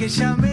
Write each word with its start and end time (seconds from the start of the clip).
que 0.00 0.08
ya 0.08 0.49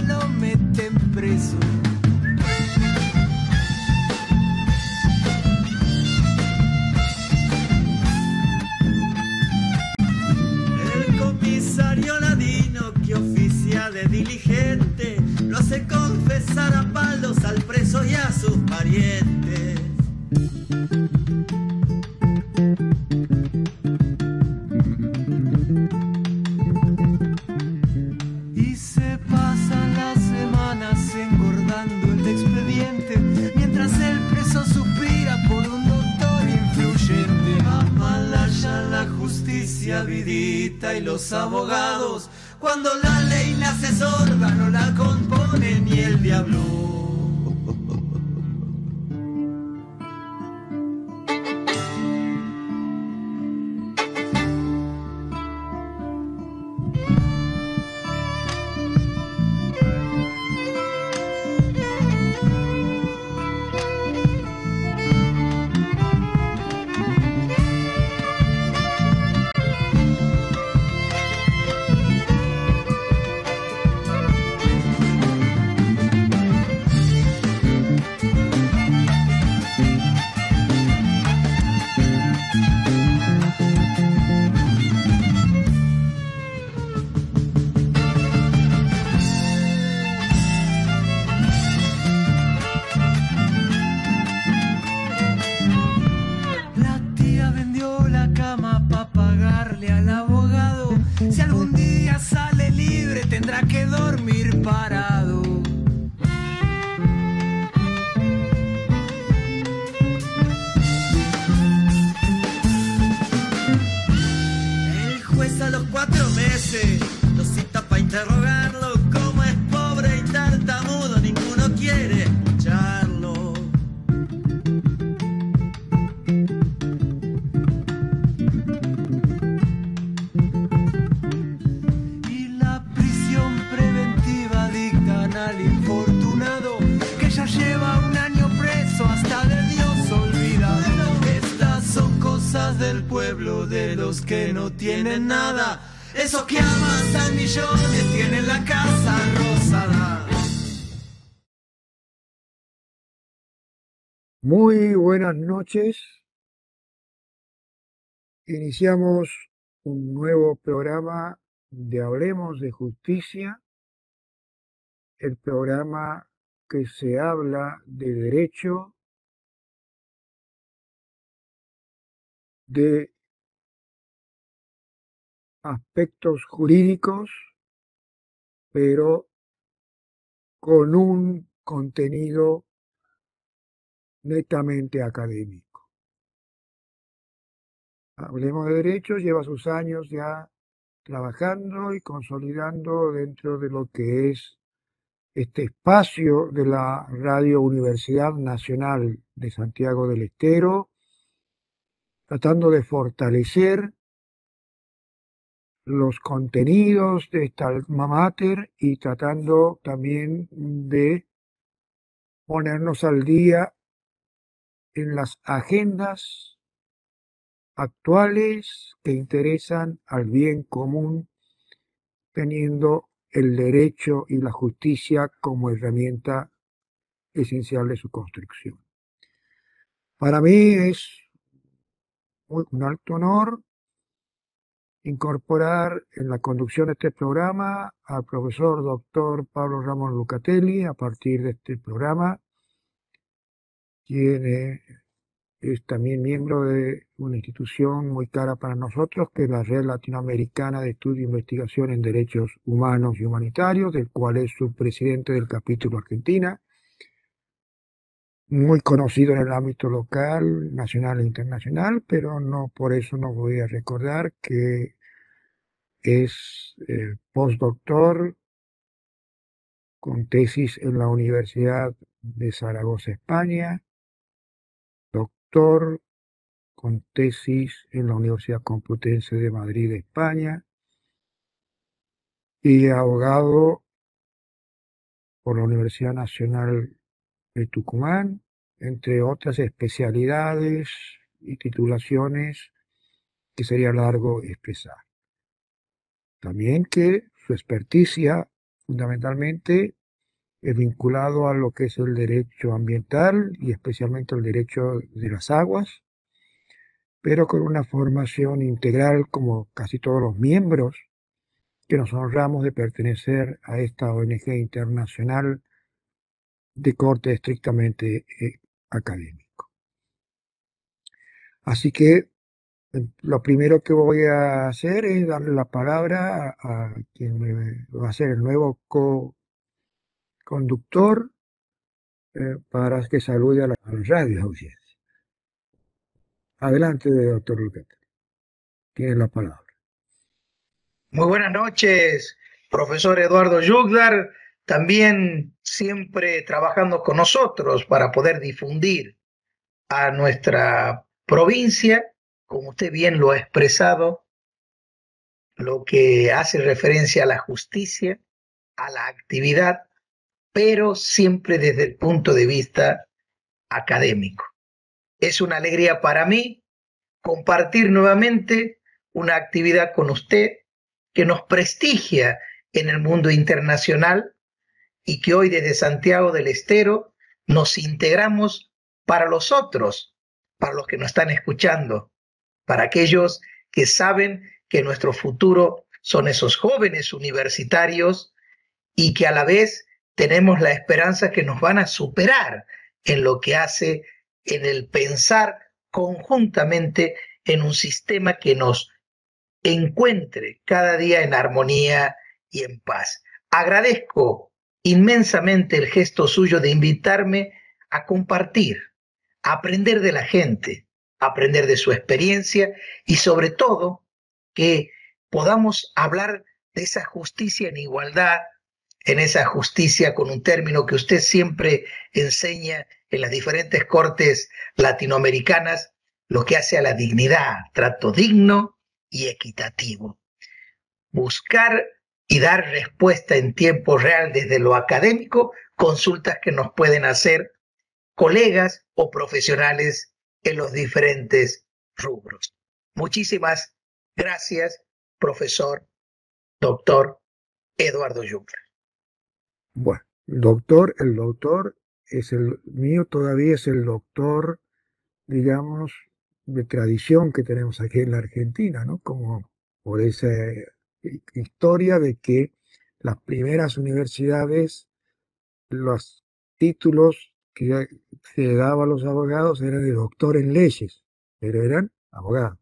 tienen 144.78 145.28
nada. 145.28 145.82
Esos 146.16 146.44
que 146.44 146.60
amasan 146.60 147.36
millones 147.36 148.12
tienen 148.14 148.48
la 148.48 148.64
casa 148.64 149.18
rosada. 149.36 150.28
Muy 154.42 154.96
buenas 154.96 155.36
noches. 155.36 156.02
Iniciamos 158.46 159.50
un 159.84 160.14
nuevo 160.14 160.56
programa 160.56 161.38
de 161.70 162.02
Hablemos 162.02 162.60
de 162.62 162.72
Justicia, 162.72 163.62
el 165.20 165.36
programa 165.38 166.30
que 166.70 166.86
se 166.86 167.20
habla 167.20 167.82
de 167.86 168.14
derecho, 168.14 168.96
de 172.68 173.17
aspectos 175.68 176.46
jurídicos, 176.46 177.30
pero 178.72 179.28
con 180.60 180.96
un 180.96 181.50
contenido 181.64 182.66
netamente 184.24 185.02
académico. 185.02 185.90
Hablemos 188.18 188.66
de 188.66 188.74
Derecho 188.74 189.18
lleva 189.18 189.44
sus 189.44 189.68
años 189.68 190.10
ya 190.10 190.50
trabajando 191.04 191.94
y 191.94 192.02
consolidando 192.02 193.12
dentro 193.12 193.58
de 193.58 193.70
lo 193.70 193.86
que 193.88 194.32
es 194.32 194.58
este 195.36 195.66
espacio 195.66 196.50
de 196.52 196.66
la 196.66 197.08
Radio 197.10 197.62
Universidad 197.62 198.34
Nacional 198.34 199.20
de 199.36 199.52
Santiago 199.52 200.08
del 200.08 200.24
Estero, 200.24 200.90
tratando 202.26 202.72
de 202.72 202.84
fortalecer 202.84 203.94
los 205.88 206.20
contenidos 206.20 207.30
de 207.32 207.46
esta 207.46 207.68
alma 207.68 208.08
mater 208.08 208.72
y 208.78 208.98
tratando 208.98 209.80
también 209.82 210.50
de 210.52 211.26
ponernos 212.46 213.06
al 213.06 213.24
día 213.24 213.74
en 214.94 215.16
las 215.16 215.40
agendas 215.44 216.58
actuales 217.76 218.96
que 219.02 219.14
interesan 219.14 220.02
al 220.08 220.26
bien 220.26 220.64
común, 220.64 221.30
teniendo 222.34 223.08
el 223.30 223.56
derecho 223.56 224.26
y 224.28 224.40
la 224.40 224.52
justicia 224.52 225.32
como 225.40 225.70
herramienta 225.70 226.52
esencial 227.34 227.88
de 227.88 227.96
su 227.96 228.10
construcción. 228.10 228.78
Para 230.18 230.42
mí 230.42 230.74
es 230.74 231.08
un 232.48 232.84
alto 232.84 233.14
honor 233.14 233.62
incorporar 235.08 236.04
en 236.16 236.30
la 236.30 236.40
conducción 236.40 236.88
de 236.88 236.94
este 236.94 237.12
programa 237.12 237.94
al 238.04 238.26
profesor 238.26 238.84
doctor 238.84 239.46
Pablo 239.48 239.82
Ramón 239.82 240.14
Lucatelli 240.14 240.84
a 240.84 240.94
partir 240.94 241.44
de 241.44 241.52
este 241.52 241.78
programa, 241.78 242.42
quien 244.06 244.82
es 245.62 245.86
también 245.86 246.22
miembro 246.22 246.64
de 246.64 247.08
una 247.18 247.38
institución 247.38 248.10
muy 248.10 248.28
cara 248.28 248.58
para 248.58 248.76
nosotros, 248.76 249.30
que 249.34 249.46
es 249.46 249.50
la 249.50 249.64
Red 249.64 249.86
Latinoamericana 249.86 250.82
de 250.82 250.92
Estudio 250.92 251.22
e 251.22 251.26
Investigación 251.26 251.92
en 251.92 252.02
Derechos 252.02 252.52
Humanos 252.66 253.18
y 253.18 253.26
Humanitarios, 253.26 253.94
del 253.94 254.10
cual 254.10 254.38
es 254.38 254.52
subpresidente 254.58 255.32
del 255.32 255.48
capítulo 255.48 256.00
Argentina, 256.00 256.60
muy 258.50 258.82
conocido 258.82 259.34
en 259.34 259.40
el 259.40 259.54
ámbito 259.54 259.90
local, 259.90 260.74
nacional 260.76 261.22
e 261.22 261.26
internacional, 261.26 262.04
pero 262.06 262.42
no 262.42 262.72
por 262.76 262.94
eso 262.94 263.16
no 263.18 263.34
voy 263.34 263.62
a 263.62 263.68
recordar 263.68 264.34
que 264.42 264.97
es 266.08 266.74
eh, 266.88 267.18
postdoctor 267.34 268.38
con 270.00 270.28
tesis 270.28 270.78
en 270.78 270.98
la 270.98 271.10
Universidad 271.10 271.94
de 272.22 272.54
Zaragoza, 272.54 273.12
España, 273.12 273.84
doctor 275.12 276.00
con 276.76 277.04
tesis 277.12 277.88
en 277.92 278.08
la 278.08 278.16
Universidad 278.16 278.62
Complutense 278.64 279.36
de 279.36 279.52
Madrid, 279.52 279.92
España, 279.92 280.64
y 282.62 282.88
abogado 282.88 283.84
por 285.44 285.58
la 285.58 285.64
Universidad 285.66 286.14
Nacional 286.14 286.96
de 287.54 287.68
Tucumán, 287.68 288.42
entre 288.80 289.22
otras 289.22 289.60
especialidades 289.60 290.90
y 291.42 291.58
titulaciones 291.58 292.72
que 293.56 293.66
sería 293.66 293.92
largo 293.92 294.42
expresar. 294.42 295.07
También 296.40 296.86
que 296.86 297.24
su 297.36 297.54
experticia 297.54 298.48
fundamentalmente 298.86 299.96
es 300.62 300.76
vinculado 300.76 301.48
a 301.48 301.54
lo 301.54 301.72
que 301.72 301.86
es 301.86 301.98
el 301.98 302.14
derecho 302.14 302.74
ambiental 302.74 303.56
y 303.60 303.72
especialmente 303.72 304.36
el 304.36 304.44
derecho 304.44 305.00
de 305.14 305.30
las 305.30 305.52
aguas, 305.52 306.04
pero 307.22 307.48
con 307.48 307.62
una 307.62 307.84
formación 307.84 308.62
integral 308.62 309.30
como 309.30 309.70
casi 309.74 310.00
todos 310.00 310.22
los 310.22 310.38
miembros 310.38 310.96
que 311.88 311.98
nos 311.98 312.14
honramos 312.14 312.64
de 312.64 312.72
pertenecer 312.72 313.60
a 313.64 313.80
esta 313.80 314.12
ONG 314.12 314.48
internacional 314.48 315.62
de 316.76 316.94
corte 316.94 317.34
estrictamente 317.34 318.26
eh, 318.40 318.60
académico. 318.90 319.72
Así 321.64 321.92
que 321.92 322.30
lo 323.22 323.42
primero 323.42 323.82
que 323.82 323.94
voy 323.94 324.26
a 324.26 324.68
hacer 324.68 325.06
es 325.06 325.28
darle 325.28 325.52
la 325.52 325.66
palabra 325.66 326.56
a, 326.60 326.94
quien 327.14 327.88
va 327.94 328.10
a 328.10 328.14
ser 328.14 328.30
el 328.30 328.40
nuevo 328.40 328.80
co-conductor 328.88 331.32
eh, 332.34 332.58
para 332.70 333.02
que 333.08 333.20
salude 333.20 333.64
a 333.64 333.68
la 333.68 333.76
radio 333.84 334.44
audiencia. 334.44 334.78
Adelante, 336.60 337.10
doctor 337.10 337.60
Lucas. 337.60 337.86
Tiene 338.94 339.16
la 339.16 339.28
palabra. 339.28 339.62
Muy 341.12 341.28
buenas 341.28 341.52
noches, 341.52 342.36
profesor 342.70 343.20
Eduardo 343.20 343.62
Yugdar, 343.62 344.32
también 344.66 345.56
siempre 345.62 346.42
trabajando 346.42 347.02
con 347.02 347.18
nosotros 347.18 347.86
para 347.86 348.12
poder 348.12 348.40
difundir 348.40 349.16
a 349.88 350.12
nuestra 350.12 351.06
provincia, 351.26 352.04
como 352.48 352.70
usted 352.70 352.92
bien 352.92 353.20
lo 353.20 353.32
ha 353.32 353.38
expresado, 353.38 354.26
lo 355.56 355.84
que 355.84 356.32
hace 356.32 356.60
referencia 356.60 357.24
a 357.24 357.28
la 357.28 357.38
justicia, 357.38 358.20
a 358.78 358.90
la 358.90 359.08
actividad, 359.08 359.84
pero 360.54 360.96
siempre 360.96 361.58
desde 361.58 361.84
el 361.84 361.96
punto 361.98 362.34
de 362.34 362.46
vista 362.46 363.08
académico. 363.70 364.46
Es 365.20 365.42
una 365.42 365.58
alegría 365.58 366.00
para 366.02 366.26
mí 366.26 366.64
compartir 367.22 367.90
nuevamente 367.90 368.80
una 369.14 369.36
actividad 369.36 369.94
con 369.94 370.10
usted 370.10 370.58
que 371.14 371.26
nos 371.26 371.44
prestigia 371.44 372.40
en 372.72 372.90
el 372.90 373.00
mundo 373.00 373.32
internacional 373.32 374.36
y 375.04 375.22
que 375.22 375.34
hoy 375.34 375.50
desde 375.50 375.74
Santiago 375.74 376.32
del 376.32 376.48
Estero 376.48 377.16
nos 377.48 377.78
integramos 377.78 378.72
para 379.06 379.28
los 379.28 379.52
otros, 379.52 380.16
para 380.58 380.74
los 380.74 380.86
que 380.86 380.98
nos 380.98 381.08
están 381.08 381.30
escuchando, 381.32 382.12
para 382.68 382.84
aquellos 382.84 383.42
que 383.72 383.86
saben 383.86 384.44
que 384.68 384.84
nuestro 384.84 385.14
futuro 385.14 385.86
son 386.02 386.28
esos 386.28 386.58
jóvenes 386.58 387.14
universitarios 387.14 388.34
y 388.94 389.14
que 389.14 389.26
a 389.26 389.32
la 389.32 389.46
vez 389.46 389.86
tenemos 390.16 390.60
la 390.60 390.74
esperanza 390.74 391.32
que 391.32 391.44
nos 391.44 391.62
van 391.62 391.78
a 391.78 391.88
superar 391.88 392.66
en 393.06 393.24
lo 393.24 393.40
que 393.40 393.56
hace 393.56 394.04
en 394.44 394.66
el 394.66 394.90
pensar 394.90 395.60
conjuntamente 395.92 397.16
en 397.46 397.62
un 397.62 397.74
sistema 397.74 398.38
que 398.38 398.54
nos 398.54 398.92
encuentre 399.64 400.62
cada 400.66 400.98
día 400.98 401.22
en 401.22 401.34
armonía 401.34 402.18
y 402.50 402.64
en 402.64 402.82
paz. 402.82 403.24
Agradezco 403.50 404.52
inmensamente 404.84 405.78
el 405.78 405.88
gesto 405.88 406.28
suyo 406.28 406.60
de 406.60 406.72
invitarme 406.72 407.54
a 407.90 408.06
compartir, 408.06 408.78
a 409.44 409.54
aprender 409.54 410.02
de 410.02 410.12
la 410.12 410.26
gente, 410.26 410.87
aprender 411.20 411.68
de 411.68 411.78
su 411.78 411.92
experiencia 411.92 412.74
y 413.06 413.16
sobre 413.16 413.50
todo 413.50 414.04
que 414.54 414.92
podamos 415.30 415.92
hablar 415.96 416.44
de 416.74 416.84
esa 416.84 417.06
justicia 417.06 417.70
en 417.70 417.78
igualdad, 417.78 418.40
en 419.06 419.20
esa 419.20 419.46
justicia 419.46 420.14
con 420.14 420.30
un 420.30 420.44
término 420.44 420.86
que 420.86 420.96
usted 420.96 421.20
siempre 421.20 421.86
enseña 422.12 422.88
en 423.10 423.22
las 423.22 423.32
diferentes 423.32 423.86
cortes 423.86 424.50
latinoamericanas, 424.76 425.94
lo 426.28 426.44
que 426.46 426.58
hace 426.58 426.78
a 426.78 426.82
la 426.82 426.94
dignidad, 426.94 427.56
trato 427.74 428.12
digno 428.12 428.78
y 429.10 429.28
equitativo. 429.28 430.20
Buscar 431.12 431.86
y 432.28 432.40
dar 432.40 432.66
respuesta 432.70 433.38
en 433.38 433.54
tiempo 433.54 433.98
real 433.98 434.34
desde 434.34 434.60
lo 434.60 434.76
académico, 434.76 435.54
consultas 435.76 436.40
que 436.42 436.52
nos 436.52 436.74
pueden 436.76 437.06
hacer 437.06 437.54
colegas 438.16 438.86
o 438.94 439.10
profesionales 439.10 440.14
en 440.48 440.58
los 440.58 440.72
diferentes 440.72 441.66
rubros. 441.98 442.56
Muchísimas 442.96 443.76
gracias, 444.16 444.82
profesor, 445.20 445.86
doctor 446.62 447.20
Eduardo 447.78 448.22
Juncker. 448.22 448.60
Bueno, 449.74 450.02
doctor, 450.26 450.96
el 451.00 451.16
doctor 451.16 451.76
es 452.06 452.32
el 452.32 452.62
mío 452.64 453.06
todavía 453.06 453.56
es 453.56 453.68
el 453.68 453.84
doctor, 453.84 454.62
digamos, 455.26 455.92
de 456.46 456.64
tradición 456.64 457.34
que 457.34 457.44
tenemos 457.44 457.82
aquí 457.82 458.00
en 458.00 458.12
la 458.12 458.20
Argentina, 458.20 458.86
¿no? 458.86 459.00
Como 459.00 459.52
por 459.84 460.02
esa 460.02 460.30
historia 461.34 462.00
de 462.00 462.16
que 462.16 462.54
las 463.00 463.22
primeras 463.22 463.78
universidades, 463.78 464.88
los 465.70 466.24
títulos 466.56 467.34
que 467.58 467.88
se 468.36 468.54
daban 468.54 468.88
a 468.88 468.92
los 468.92 469.04
abogados 469.04 469.62
eran 469.64 469.82
de 469.82 469.92
doctor 469.92 470.38
en 470.38 470.54
leyes, 470.54 471.04
pero 471.40 471.64
eran 471.64 471.92
abogados. 472.12 472.60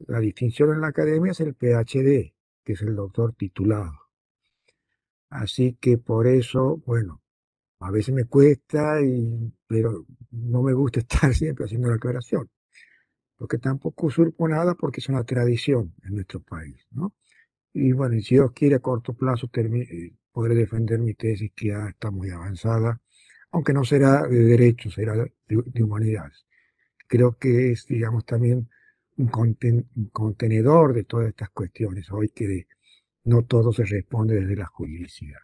La 0.00 0.18
distinción 0.18 0.72
en 0.72 0.80
la 0.80 0.88
academia 0.88 1.30
es 1.30 1.40
el 1.40 1.54
PhD, 1.54 2.34
que 2.64 2.72
es 2.72 2.82
el 2.82 2.96
doctor 2.96 3.34
titulado. 3.34 3.92
Así 5.30 5.74
que 5.80 5.96
por 5.96 6.26
eso, 6.26 6.82
bueno, 6.86 7.22
a 7.78 7.92
veces 7.92 8.12
me 8.14 8.24
cuesta, 8.24 9.00
y, 9.00 9.52
pero 9.68 10.06
no 10.32 10.62
me 10.62 10.72
gusta 10.72 10.98
estar 11.08 11.32
siempre 11.32 11.66
haciendo 11.66 11.88
la 11.88 11.96
aclaración. 11.96 12.50
Porque 13.36 13.58
tampoco 13.58 14.06
usurpo 14.06 14.48
nada 14.48 14.74
porque 14.74 15.00
es 15.00 15.08
una 15.08 15.22
tradición 15.22 15.94
en 16.02 16.16
nuestro 16.16 16.40
país, 16.40 16.84
¿no? 16.90 17.14
Y 17.72 17.92
bueno, 17.92 18.20
si 18.20 18.34
Dios 18.34 18.50
quiere 18.52 18.76
a 18.76 18.80
corto 18.80 19.14
plazo 19.14 19.48
eh, 19.54 20.16
podré 20.32 20.56
defender 20.56 20.98
mi 20.98 21.14
tesis 21.14 21.52
que 21.54 21.68
ya 21.68 21.88
está 21.90 22.10
muy 22.10 22.30
avanzada, 22.30 23.00
aunque 23.50 23.72
no 23.72 23.84
será 23.84 24.26
de 24.26 24.44
derecho, 24.44 24.90
será 24.90 25.14
de, 25.14 25.82
humanidades. 25.82 26.46
Creo 27.06 27.38
que 27.38 27.72
es, 27.72 27.86
digamos, 27.86 28.24
también 28.24 28.68
un, 29.16 29.30
contenedor 30.12 30.92
de 30.94 31.04
todas 31.04 31.28
estas 31.28 31.50
cuestiones 31.50 32.10
hoy 32.10 32.28
que 32.28 32.66
no 33.24 33.44
todo 33.44 33.72
se 33.72 33.84
responde 33.84 34.40
desde 34.40 34.56
la 34.56 34.66
juridicidad. 34.66 35.40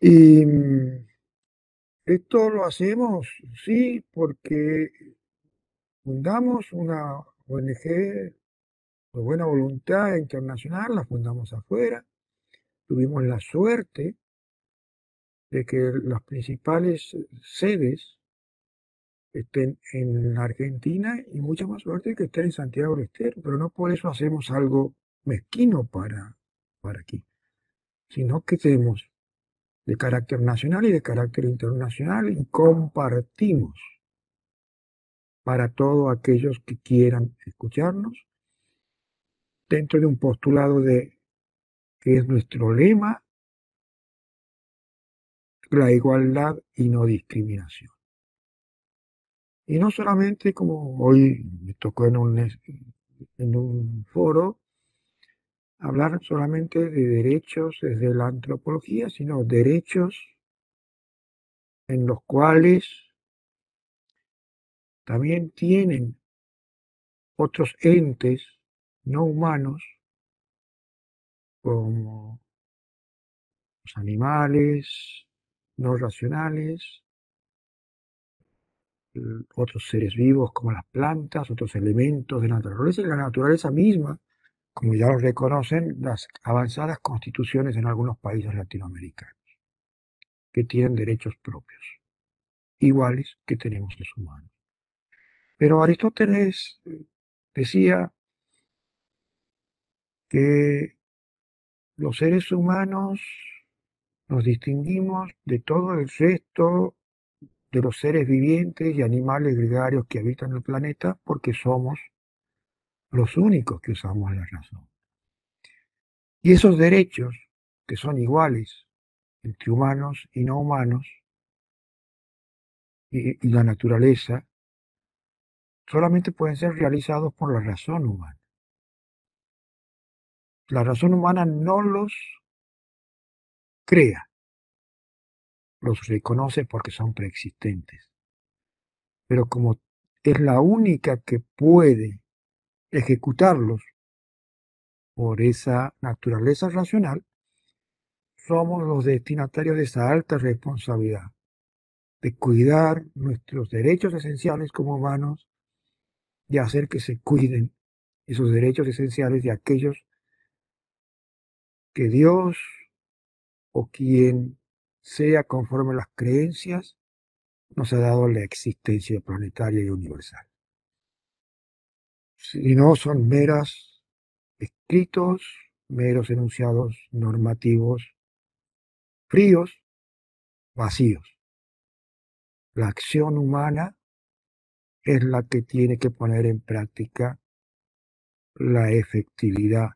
Y 0.00 0.44
esto 2.04 2.50
lo 2.50 2.64
hacemos, 2.64 3.28
sí, 3.64 4.04
porque 4.12 4.90
fundamos 6.02 6.72
una 6.72 7.16
ONG 7.46 7.84
de 7.84 8.34
buena 9.12 9.46
voluntad 9.46 10.16
internacional, 10.16 10.96
la 10.96 11.04
fundamos 11.04 11.52
afuera, 11.52 12.04
tuvimos 12.86 13.22
la 13.24 13.38
suerte 13.40 14.16
de 15.50 15.64
que 15.64 15.92
las 16.02 16.22
principales 16.22 17.16
sedes 17.42 18.18
estén 19.32 19.78
en 19.92 20.38
Argentina 20.38 21.16
y 21.32 21.40
mucha 21.40 21.66
más 21.66 21.82
suerte 21.82 22.14
que 22.14 22.24
estén 22.24 22.46
en 22.46 22.52
Santiago 22.52 22.96
del 22.96 23.06
Estero, 23.06 23.40
pero 23.42 23.58
no 23.58 23.70
por 23.70 23.92
eso 23.92 24.08
hacemos 24.08 24.50
algo 24.50 24.94
mezquino 25.24 25.84
para, 25.84 26.36
para 26.80 27.00
aquí, 27.00 27.24
sino 28.08 28.42
que 28.42 28.56
tenemos 28.56 29.10
de 29.86 29.96
carácter 29.96 30.40
nacional 30.40 30.86
y 30.86 30.92
de 30.92 31.02
carácter 31.02 31.44
internacional 31.44 32.30
y 32.30 32.46
compartimos 32.46 33.74
para 35.42 35.68
todos 35.68 36.16
aquellos 36.16 36.60
que 36.64 36.78
quieran 36.78 37.36
escucharnos 37.44 38.26
dentro 39.68 40.00
de 40.00 40.06
un 40.06 40.18
postulado 40.18 40.80
de 40.80 41.18
que 42.00 42.16
es 42.18 42.28
nuestro 42.28 42.72
lema, 42.72 43.23
la 45.74 45.92
igualdad 45.92 46.56
y 46.74 46.88
no 46.88 47.04
discriminación. 47.04 47.90
Y 49.66 49.78
no 49.78 49.90
solamente 49.90 50.52
como 50.52 50.98
hoy 50.98 51.44
me 51.62 51.74
tocó 51.74 52.06
en 52.06 52.16
un, 52.16 52.38
en 53.38 53.56
un 53.56 54.04
foro, 54.06 54.60
hablar 55.78 56.18
solamente 56.22 56.90
de 56.90 57.06
derechos 57.06 57.78
desde 57.80 58.14
la 58.14 58.26
antropología, 58.26 59.08
sino 59.08 59.44
derechos 59.44 60.16
en 61.88 62.06
los 62.06 62.22
cuales 62.24 62.88
también 65.04 65.50
tienen 65.50 66.18
otros 67.36 67.74
entes 67.80 68.42
no 69.04 69.24
humanos 69.24 69.82
como 71.60 72.40
los 73.84 73.96
animales 73.96 75.26
no 75.76 75.96
racionales, 75.96 77.04
otros 79.54 79.86
seres 79.88 80.14
vivos 80.14 80.52
como 80.52 80.72
las 80.72 80.84
plantas, 80.86 81.50
otros 81.50 81.74
elementos 81.76 82.42
de 82.42 82.48
la 82.48 82.56
naturaleza 82.56 83.02
y 83.02 83.06
la 83.06 83.16
naturaleza 83.16 83.70
misma, 83.70 84.18
como 84.72 84.94
ya 84.94 85.06
lo 85.06 85.18
reconocen 85.18 85.96
las 86.00 86.26
avanzadas 86.42 86.98
constituciones 86.98 87.76
en 87.76 87.86
algunos 87.86 88.18
países 88.18 88.54
latinoamericanos, 88.54 89.58
que 90.52 90.64
tienen 90.64 90.96
derechos 90.96 91.34
propios, 91.40 91.82
iguales 92.80 93.38
que 93.46 93.56
tenemos 93.56 93.94
los 93.98 94.16
humanos. 94.16 94.50
Pero 95.56 95.82
Aristóteles 95.82 96.80
eh, 96.84 97.04
decía 97.54 98.12
que 100.28 100.98
los 101.96 102.16
seres 102.16 102.50
humanos 102.50 103.20
nos 104.28 104.44
distinguimos 104.44 105.30
de 105.44 105.58
todo 105.60 105.94
el 105.94 106.08
resto 106.08 106.96
de 107.70 107.82
los 107.82 107.98
seres 107.98 108.26
vivientes 108.26 108.94
y 108.94 109.02
animales 109.02 109.56
gregarios 109.56 110.06
que 110.06 110.20
habitan 110.20 110.52
el 110.52 110.62
planeta 110.62 111.18
porque 111.24 111.52
somos 111.52 111.98
los 113.10 113.36
únicos 113.36 113.80
que 113.80 113.92
usamos 113.92 114.34
la 114.34 114.46
razón. 114.50 114.88
Y 116.42 116.52
esos 116.52 116.78
derechos, 116.78 117.34
que 117.86 117.96
son 117.96 118.18
iguales 118.18 118.86
entre 119.42 119.70
humanos 119.70 120.28
y 120.32 120.44
no 120.44 120.58
humanos, 120.58 121.06
y, 123.10 123.46
y 123.46 123.50
la 123.50 123.62
naturaleza, 123.62 124.46
solamente 125.86 126.32
pueden 126.32 126.56
ser 126.56 126.74
realizados 126.74 127.34
por 127.34 127.52
la 127.52 127.60
razón 127.60 128.06
humana. 128.06 128.38
La 130.68 130.82
razón 130.82 131.12
humana 131.14 131.44
no 131.44 131.82
los 131.82 132.14
crea, 133.84 134.28
los 135.80 136.06
reconoce 136.06 136.64
porque 136.64 136.90
son 136.90 137.14
preexistentes. 137.14 138.10
Pero 139.26 139.46
como 139.46 139.80
es 140.22 140.40
la 140.40 140.60
única 140.60 141.18
que 141.18 141.40
puede 141.40 142.20
ejecutarlos 142.90 143.82
por 145.14 145.40
esa 145.40 145.94
naturaleza 146.00 146.68
racional, 146.68 147.24
somos 148.36 148.82
los 148.82 149.04
destinatarios 149.04 149.76
de 149.76 149.84
esa 149.84 150.10
alta 150.10 150.38
responsabilidad, 150.38 151.32
de 152.20 152.34
cuidar 152.34 153.04
nuestros 153.14 153.70
derechos 153.70 154.12
esenciales 154.14 154.70
como 154.72 154.96
humanos 154.96 155.48
y 156.48 156.58
hacer 156.58 156.88
que 156.88 157.00
se 157.00 157.20
cuiden 157.20 157.72
esos 158.26 158.50
derechos 158.50 158.86
esenciales 158.86 159.42
de 159.42 159.50
aquellos 159.50 160.04
que 161.94 162.08
Dios 162.08 162.58
o 163.76 163.88
quien 163.88 164.56
sea 165.00 165.42
conforme 165.42 165.92
a 165.92 165.96
las 165.96 166.06
creencias, 166.14 166.96
nos 167.70 167.92
ha 167.92 167.98
dado 167.98 168.28
la 168.28 168.40
existencia 168.40 169.20
planetaria 169.20 169.82
y 169.82 169.90
universal. 169.90 170.46
Si 172.36 172.76
no, 172.76 172.94
son 172.94 173.26
meras 173.26 174.04
escritos, 174.58 175.42
meros 175.88 176.30
enunciados 176.30 177.08
normativos 177.10 178.14
fríos, 179.26 179.82
vacíos. 180.76 181.36
La 182.74 182.86
acción 182.86 183.36
humana 183.38 183.96
es 185.02 185.24
la 185.24 185.42
que 185.42 185.62
tiene 185.62 185.98
que 185.98 186.10
poner 186.10 186.46
en 186.46 186.60
práctica 186.60 187.40
la 188.54 188.92
efectividad 188.92 189.90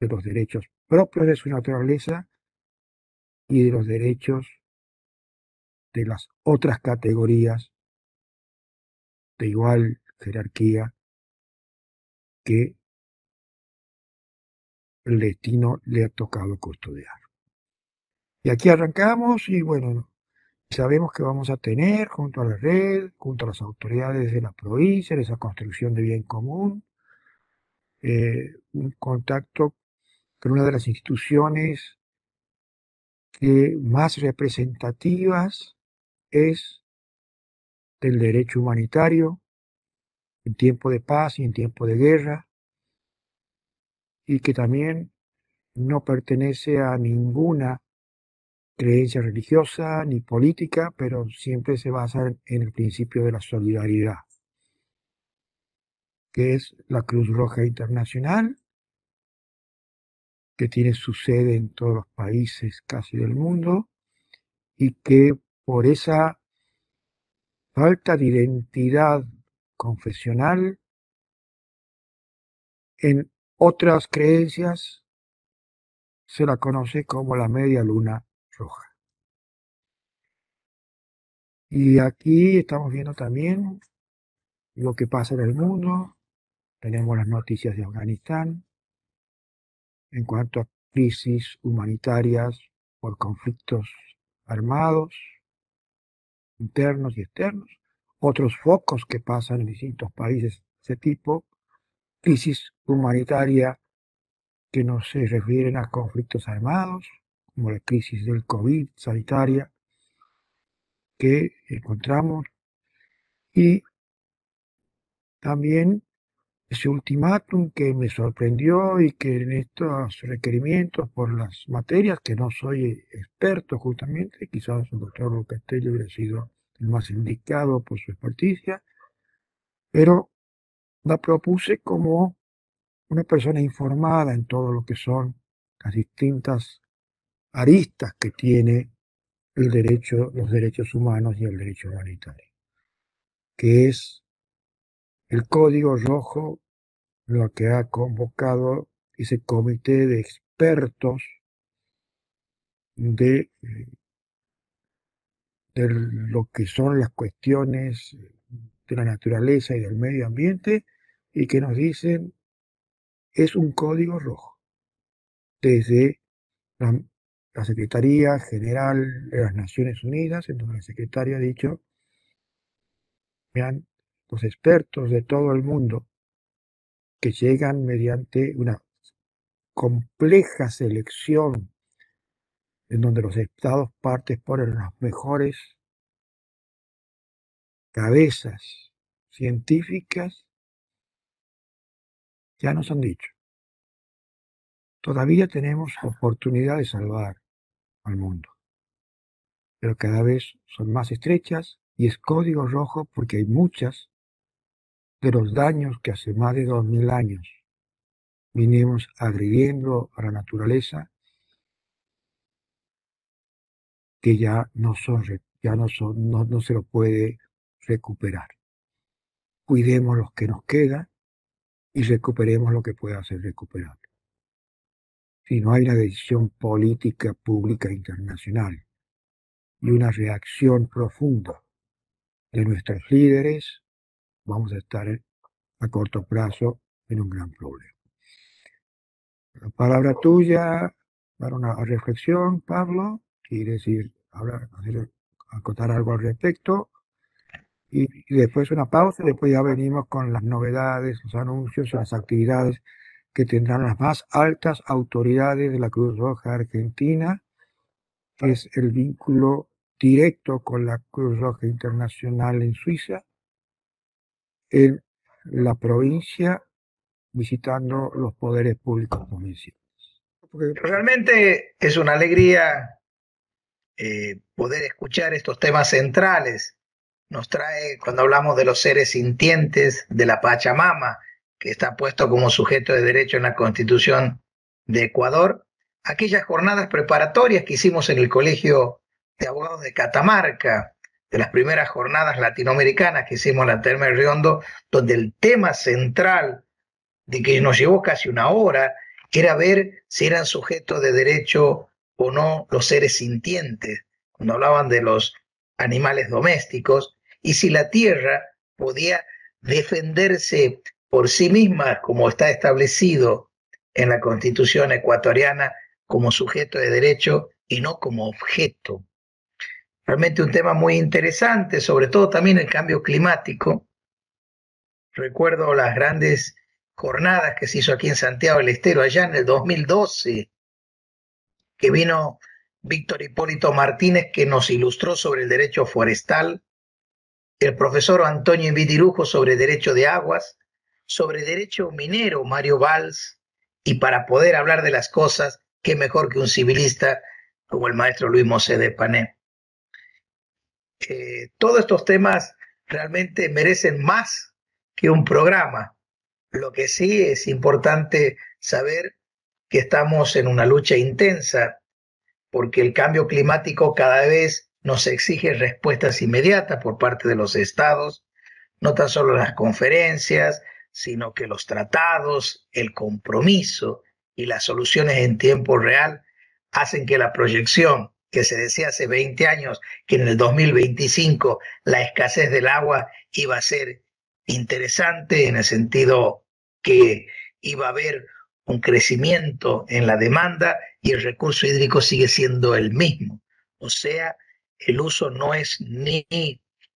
de 0.00 0.08
los 0.08 0.24
derechos 0.24 0.64
propios 0.86 1.26
de 1.26 1.36
su 1.36 1.50
naturaleza 1.50 2.28
y 3.48 3.64
de 3.64 3.70
los 3.70 3.86
derechos 3.86 4.46
de 5.92 6.06
las 6.06 6.28
otras 6.42 6.80
categorías 6.80 7.70
de 9.38 9.48
igual 9.48 10.00
jerarquía 10.18 10.94
que 12.44 12.76
el 15.04 15.20
destino 15.20 15.80
le 15.84 16.04
ha 16.04 16.08
tocado 16.08 16.58
custodiar. 16.58 17.20
Y 18.42 18.50
aquí 18.50 18.68
arrancamos 18.68 19.48
y 19.48 19.62
bueno, 19.62 20.10
sabemos 20.70 21.12
que 21.12 21.22
vamos 21.22 21.50
a 21.50 21.56
tener 21.56 22.08
junto 22.08 22.40
a 22.42 22.44
la 22.44 22.56
red, 22.56 23.12
junto 23.16 23.44
a 23.44 23.48
las 23.48 23.62
autoridades 23.62 24.32
de 24.32 24.40
la 24.40 24.52
provincia, 24.52 25.16
esa 25.16 25.36
construcción 25.36 25.94
de 25.94 26.02
bien 26.02 26.22
común, 26.24 26.84
eh, 28.02 28.54
un 28.72 28.90
contacto 28.98 29.76
con 30.38 30.52
una 30.52 30.64
de 30.64 30.72
las 30.72 30.88
instituciones 30.88 31.98
más 33.80 34.18
representativas 34.18 35.76
es 36.30 36.82
del 38.00 38.18
derecho 38.18 38.60
humanitario 38.60 39.40
en 40.44 40.54
tiempo 40.54 40.90
de 40.90 41.00
paz 41.00 41.38
y 41.38 41.44
en 41.44 41.52
tiempo 41.52 41.86
de 41.86 41.96
guerra, 41.96 42.48
y 44.26 44.40
que 44.40 44.54
también 44.54 45.12
no 45.74 46.04
pertenece 46.04 46.78
a 46.78 46.96
ninguna 46.96 47.80
creencia 48.76 49.22
religiosa 49.22 50.04
ni 50.04 50.20
política, 50.20 50.92
pero 50.96 51.26
siempre 51.28 51.76
se 51.76 51.90
basa 51.90 52.26
en 52.44 52.62
el 52.62 52.72
principio 52.72 53.24
de 53.24 53.32
la 53.32 53.40
solidaridad, 53.40 54.18
que 56.32 56.54
es 56.54 56.74
la 56.88 57.02
Cruz 57.02 57.28
Roja 57.28 57.64
Internacional, 57.64 58.58
que 60.56 60.68
tiene 60.68 60.94
su 60.94 61.12
sede 61.12 61.56
en 61.56 61.70
todos 61.70 61.94
los 61.94 62.06
países 62.14 62.82
casi 62.86 63.16
del 63.16 63.34
mundo 63.34 63.90
y 64.76 64.94
que 64.94 65.32
por 65.64 65.86
esa 65.86 66.38
falta 67.72 68.16
de 68.16 68.26
identidad 68.26 69.24
confesional 69.76 70.78
en 72.98 73.30
otras 73.56 74.08
creencias 74.08 75.04
se 76.26 76.46
la 76.46 76.56
conoce 76.56 77.04
como 77.04 77.36
la 77.36 77.48
media 77.48 77.82
luna 77.82 78.24
roja. 78.56 78.84
Y 81.68 81.98
aquí 81.98 82.58
estamos 82.58 82.92
viendo 82.92 83.14
también 83.14 83.80
lo 84.74 84.94
que 84.94 85.06
pasa 85.06 85.34
en 85.34 85.40
el 85.40 85.54
mundo. 85.54 86.16
Tenemos 86.80 87.16
las 87.16 87.26
noticias 87.26 87.76
de 87.76 87.84
Afganistán, 87.84 88.63
en 90.14 90.24
cuanto 90.24 90.60
a 90.60 90.68
crisis 90.92 91.58
humanitarias 91.62 92.58
por 93.00 93.18
conflictos 93.18 93.90
armados, 94.46 95.12
internos 96.58 97.18
y 97.18 97.22
externos, 97.22 97.68
otros 98.20 98.56
focos 98.62 99.04
que 99.06 99.18
pasan 99.18 99.60
en 99.60 99.66
distintos 99.66 100.12
países 100.12 100.58
de 100.58 100.64
ese 100.82 100.96
tipo, 100.96 101.44
crisis 102.20 102.72
humanitaria 102.86 103.78
que 104.70 104.84
no 104.84 105.02
se 105.02 105.26
refieren 105.26 105.76
a 105.76 105.90
conflictos 105.90 106.48
armados, 106.48 107.08
como 107.54 107.70
la 107.72 107.80
crisis 107.80 108.24
del 108.24 108.44
COVID 108.44 108.88
sanitaria 108.94 109.70
que 111.18 111.56
encontramos, 111.68 112.46
y 113.52 113.82
también 115.40 116.02
ese 116.74 116.88
ultimátum 116.88 117.70
que 117.70 117.94
me 117.94 118.08
sorprendió 118.08 119.00
y 119.00 119.12
que 119.12 119.42
en 119.42 119.52
estos 119.52 120.20
requerimientos 120.22 121.08
por 121.10 121.32
las 121.32 121.64
materias, 121.68 122.18
que 122.22 122.34
no 122.34 122.50
soy 122.50 123.04
experto 123.12 123.78
justamente, 123.78 124.48
quizás 124.48 124.86
el 124.92 124.98
doctor 124.98 125.32
Locatelli 125.32 125.88
hubiera 125.88 126.08
sido 126.08 126.50
el 126.80 126.88
más 126.88 127.10
indicado 127.10 127.80
por 127.80 127.98
su 128.00 128.10
experticia, 128.10 128.82
pero 129.92 130.30
la 131.04 131.18
propuse 131.18 131.78
como 131.78 132.36
una 133.08 133.22
persona 133.22 133.60
informada 133.60 134.34
en 134.34 134.44
todo 134.46 134.72
lo 134.72 134.84
que 134.84 134.96
son 134.96 135.36
las 135.78 135.94
distintas 135.94 136.80
aristas 137.52 138.14
que 138.18 138.32
tiene 138.32 138.90
el 139.54 139.70
derecho, 139.70 140.32
los 140.34 140.50
derechos 140.50 140.92
humanos 140.94 141.36
y 141.38 141.44
el 141.44 141.56
derecho 141.56 141.90
humanitario, 141.90 142.50
que 143.56 143.88
es 143.88 144.24
el 145.28 145.46
código 145.46 145.96
rojo 145.96 146.60
lo 147.26 147.52
que 147.52 147.68
ha 147.68 147.84
convocado 147.84 148.88
ese 149.16 149.40
comité 149.40 150.06
de 150.06 150.20
expertos 150.20 151.22
de, 152.96 153.50
eh, 153.62 153.86
de 155.74 155.88
lo 155.88 156.48
que 156.52 156.66
son 156.66 157.00
las 157.00 157.10
cuestiones 157.10 158.16
de 158.86 158.96
la 158.96 159.04
naturaleza 159.04 159.74
y 159.76 159.80
del 159.80 159.96
medio 159.96 160.26
ambiente 160.26 160.84
y 161.32 161.46
que 161.46 161.60
nos 161.60 161.76
dicen 161.76 162.34
es 163.32 163.56
un 163.56 163.72
código 163.72 164.18
rojo. 164.18 164.58
Desde 165.60 166.20
la, 166.78 167.00
la 167.54 167.64
Secretaría 167.64 168.38
General 168.38 169.30
de 169.30 169.40
las 169.40 169.54
Naciones 169.54 170.04
Unidas, 170.04 170.48
en 170.48 170.58
donde 170.58 170.76
el 170.76 170.82
secretario 170.82 171.36
ha 171.36 171.40
dicho, 171.40 171.80
vean, 173.54 173.86
los 174.30 174.44
expertos 174.44 175.10
de 175.10 175.22
todo 175.22 175.52
el 175.52 175.62
mundo 175.62 176.06
que 177.24 177.32
llegan 177.32 177.86
mediante 177.86 178.52
una 178.54 178.76
compleja 179.72 180.68
selección 180.68 181.72
en 182.90 183.00
donde 183.00 183.22
los 183.22 183.34
estados 183.38 183.88
partes 184.02 184.38
ponen 184.42 184.74
los 184.74 184.90
mejores 184.98 185.56
cabezas 187.92 188.92
científicas 189.30 190.44
ya 192.58 192.74
nos 192.74 192.90
han 192.90 193.00
dicho. 193.00 193.30
Todavía 195.00 195.48
tenemos 195.48 195.94
oportunidad 196.02 196.76
de 196.76 196.84
salvar 196.84 197.40
al 198.02 198.16
mundo, 198.16 198.50
pero 199.80 199.96
cada 199.96 200.22
vez 200.22 200.52
son 200.66 200.92
más 200.92 201.10
estrechas 201.10 201.78
y 201.96 202.06
es 202.06 202.18
código 202.18 202.66
rojo 202.66 203.06
porque 203.14 203.38
hay 203.38 203.46
muchas 203.46 204.10
de 205.24 205.32
los 205.32 205.54
daños 205.54 205.96
que 206.02 206.10
hace 206.10 206.34
más 206.34 206.54
de 206.54 206.66
dos 206.66 206.84
mil 206.84 207.08
años 207.08 207.48
vinimos 208.52 209.08
agrediendo 209.18 210.10
a 210.16 210.22
la 210.22 210.32
naturaleza 210.32 211.10
que 214.20 214.36
ya 214.36 214.70
no 214.74 214.94
son, 214.94 215.24
ya 215.62 215.76
no 215.76 215.88
son, 215.88 216.30
no, 216.30 216.44
no 216.44 216.60
se 216.60 216.74
lo 216.74 216.82
puede 216.82 217.38
recuperar. 217.80 218.48
Cuidemos 219.64 220.18
los 220.18 220.30
que 220.32 220.46
nos 220.46 220.62
queda 220.64 221.08
y 221.94 222.02
recuperemos 222.02 222.70
lo 222.70 222.82
que 222.82 222.92
pueda 222.92 223.24
ser 223.24 223.40
recuperable. 223.40 224.02
Si 225.46 225.60
no 225.60 225.72
hay 225.72 225.84
una 225.84 225.94
decisión 225.94 226.50
política 226.50 227.32
pública 227.32 227.90
internacional 227.90 228.84
y 229.80 229.90
una 229.90 230.10
reacción 230.10 230.86
profunda 230.86 231.62
de 232.52 232.64
nuestros 232.66 233.02
líderes, 233.10 233.83
vamos 234.44 234.72
a 234.72 234.78
estar 234.78 235.06
a 235.80 235.88
corto 235.88 236.22
plazo 236.24 236.80
en 237.08 237.20
un 237.20 237.30
gran 237.30 237.50
problema. 237.50 237.92
La 239.54 239.70
palabra 239.70 240.14
tuya 240.20 240.94
para 241.36 241.56
una 241.56 241.74
reflexión, 241.84 242.60
Pablo 242.60 243.20
y 243.50 243.64
decir, 243.64 244.12
hablar, 244.32 244.68
acotar 245.50 245.90
algo 245.90 246.12
al 246.12 246.20
respecto. 246.20 246.90
Y, 247.90 248.08
después 248.34 248.70
una 248.70 248.90
pausa, 248.90 249.22
después 249.24 249.52
ya 249.52 249.62
venimos 249.62 250.08
con 250.08 250.32
las 250.32 250.42
novedades, 250.42 251.20
los 251.22 251.34
anuncios, 251.36 251.92
las 251.92 252.12
actividades 252.12 252.82
que 253.32 253.44
tendrán 253.44 253.84
las 253.84 253.98
más 254.00 254.24
altas 254.30 254.82
autoridades 254.86 255.70
de 255.72 255.78
la 255.78 255.90
Cruz 255.90 256.18
Roja 256.18 256.54
Argentina, 256.54 257.42
que 258.36 258.50
es 258.52 258.68
el 258.74 258.90
vínculo 258.90 259.68
directo 259.98 260.60
con 260.60 260.86
la 260.86 261.00
Cruz 261.10 261.38
Roja 261.38 261.66
Internacional 261.66 262.62
en 262.62 262.74
Suiza, 262.74 263.24
en 264.82 265.02
la 265.44 265.74
provincia, 265.74 266.62
visitando 267.32 268.10
los 268.14 268.34
poderes 268.34 268.76
públicos 268.76 269.26
provinciales. 269.28 269.80
Realmente 270.52 271.74
es 271.78 271.96
una 271.96 272.12
alegría 272.12 273.00
eh, 273.96 274.40
poder 274.54 274.84
escuchar 274.84 275.34
estos 275.34 275.58
temas 275.58 275.90
centrales 275.90 276.76
nos 277.30 277.48
trae 277.48 277.98
cuando 277.98 278.22
hablamos 278.22 278.56
de 278.56 278.64
los 278.64 278.80
seres 278.80 279.10
sintientes 279.10 280.06
de 280.08 280.26
la 280.26 280.40
Pachamama, 280.40 281.18
que 281.58 281.70
está 281.70 281.96
puesto 281.96 282.28
como 282.28 282.50
sujeto 282.50 282.92
de 282.92 283.02
derecho 283.02 283.36
en 283.36 283.44
la 283.44 283.54
Constitución 283.54 284.42
de 284.86 285.04
Ecuador, 285.04 285.66
aquellas 286.04 286.44
jornadas 286.44 286.88
preparatorias 286.88 287.64
que 287.64 287.74
hicimos 287.74 288.10
en 288.10 288.18
el 288.18 288.28
Colegio 288.28 289.00
de 289.38 289.48
Abogados 289.48 289.80
de 289.80 289.94
Catamarca, 289.94 290.93
de 291.34 291.40
las 291.40 291.50
primeras 291.50 291.88
jornadas 291.88 292.38
latinoamericanas 292.38 293.28
que 293.28 293.34
hicimos 293.34 293.62
en 293.62 293.66
la 293.70 293.82
Terma 293.82 294.06
de 294.06 294.12
Riondo, 294.12 294.62
donde 294.88 295.14
el 295.14 295.34
tema 295.40 295.74
central 295.74 296.62
de 297.26 297.42
que 297.42 297.60
nos 297.60 297.76
llevó 297.76 298.02
casi 298.02 298.28
una 298.28 298.50
hora 298.50 298.94
era 299.32 299.56
ver 299.56 300.04
si 300.06 300.26
eran 300.26 300.46
sujetos 300.46 301.02
de 301.02 301.10
derecho 301.10 301.88
o 302.14 302.30
no 302.30 302.68
los 302.70 302.86
seres 302.86 303.16
sintientes, 303.16 304.04
cuando 304.30 304.54
hablaban 304.54 304.88
de 304.88 305.02
los 305.02 305.34
animales 305.76 306.30
domésticos, 306.30 307.18
y 307.42 307.54
si 307.54 307.68
la 307.68 307.90
tierra 307.90 308.44
podía 308.76 309.26
defenderse 309.60 310.82
por 311.08 311.28
sí 311.28 311.50
misma, 311.50 312.00
como 312.00 312.28
está 312.28 312.48
establecido 312.48 313.50
en 313.92 314.10
la 314.10 314.20
constitución 314.20 314.92
ecuatoriana, 314.92 315.72
como 316.06 316.30
sujeto 316.30 316.78
de 316.78 316.90
derecho 316.90 317.50
y 317.66 317.80
no 317.80 317.98
como 317.98 318.28
objeto. 318.28 319.04
Realmente 320.06 320.42
un 320.42 320.50
tema 320.50 320.74
muy 320.74 320.96
interesante, 320.96 321.80
sobre 321.80 322.08
todo 322.08 322.28
también 322.28 322.58
el 322.58 322.68
cambio 322.68 323.02
climático. 323.02 323.86
Recuerdo 325.12 325.74
las 325.74 325.94
grandes 325.94 326.54
jornadas 326.94 327.54
que 327.58 327.66
se 327.66 327.78
hizo 327.78 327.92
aquí 327.92 328.08
en 328.08 328.16
Santiago 328.16 328.58
del 328.58 328.68
Estero 328.68 329.00
allá 329.00 329.24
en 329.24 329.34
el 329.34 329.46
2012, 329.46 330.50
que 331.78 331.90
vino 331.90 332.38
Víctor 332.82 333.22
Hipólito 333.22 333.72
Martínez, 333.72 334.26
que 334.32 334.44
nos 334.44 334.68
ilustró 334.70 335.16
sobre 335.16 335.44
el 335.44 335.48
derecho 335.48 335.86
forestal, 335.86 336.62
el 337.58 337.76
profesor 337.76 338.22
Antonio 338.22 338.68
Invitirujo 338.68 339.24
sobre 339.24 339.56
derecho 339.56 339.94
de 339.94 340.06
aguas, 340.06 340.58
sobre 341.06 341.44
derecho 341.44 341.90
minero 341.90 342.44
Mario 342.44 342.78
Valls, 342.78 343.38
y 343.84 343.94
para 343.94 344.26
poder 344.26 344.56
hablar 344.56 344.82
de 344.82 344.90
las 344.90 345.08
cosas, 345.08 345.60
qué 345.82 345.96
mejor 345.96 346.28
que 346.28 346.38
un 346.38 346.48
civilista 346.48 347.22
como 347.66 347.88
el 347.88 347.94
maestro 347.94 348.28
Luis 348.28 348.44
Mosé 348.44 348.76
de 348.76 348.90
Pané. 348.90 349.36
Todos 351.58 351.80
estos 351.80 352.04
temas 352.04 352.54
realmente 352.86 353.48
merecen 353.48 354.02
más 354.02 354.54
que 354.94 355.10
un 355.10 355.24
programa. 355.24 355.96
Lo 356.50 356.72
que 356.72 356.88
sí 356.88 357.22
es 357.22 357.48
importante 357.48 358.38
saber 358.58 359.16
que 359.68 359.78
estamos 359.80 360.36
en 360.36 360.46
una 360.46 360.66
lucha 360.66 360.96
intensa 360.96 361.80
porque 362.50 362.80
el 362.80 362.92
cambio 362.92 363.26
climático 363.26 363.94
cada 363.94 364.26
vez 364.26 364.70
nos 364.82 365.08
exige 365.08 365.54
respuestas 365.54 366.22
inmediatas 366.22 366.80
por 366.82 366.98
parte 366.98 367.28
de 367.28 367.34
los 367.34 367.56
estados, 367.56 368.24
no 368.80 368.94
tan 368.94 369.08
solo 369.08 369.34
las 369.34 369.54
conferencias, 369.54 370.62
sino 370.92 371.34
que 371.34 371.48
los 371.48 371.66
tratados, 371.66 372.68
el 372.70 372.94
compromiso 372.94 374.04
y 374.36 374.46
las 374.46 374.62
soluciones 374.62 375.18
en 375.18 375.38
tiempo 375.38 375.78
real 375.78 376.22
hacen 376.70 377.06
que 377.06 377.18
la 377.18 377.32
proyección 377.32 378.13
que 378.34 378.44
se 378.44 378.56
decía 378.56 378.88
hace 378.88 379.06
20 379.06 379.46
años, 379.46 379.80
que 380.06 380.16
en 380.16 380.28
el 380.28 380.36
2025 380.36 381.60
la 381.84 382.02
escasez 382.02 382.50
del 382.50 382.66
agua 382.66 383.06
iba 383.32 383.56
a 383.56 383.62
ser 383.62 384.02
interesante 384.46 385.46
en 385.46 385.56
el 385.56 385.64
sentido 385.64 386.44
que 386.82 387.28
iba 387.60 387.86
a 387.86 387.90
haber 387.90 388.26
un 388.66 388.80
crecimiento 388.80 389.84
en 389.88 390.06
la 390.06 390.16
demanda 390.16 390.76
y 391.00 391.12
el 391.12 391.22
recurso 391.22 391.66
hídrico 391.66 392.00
sigue 392.00 392.26
siendo 392.26 392.74
el 392.74 392.92
mismo. 392.92 393.40
O 393.78 393.88
sea, 393.88 394.36
el 394.78 395.00
uso 395.00 395.30
no 395.30 395.54
es 395.54 395.80
ni 395.80 396.26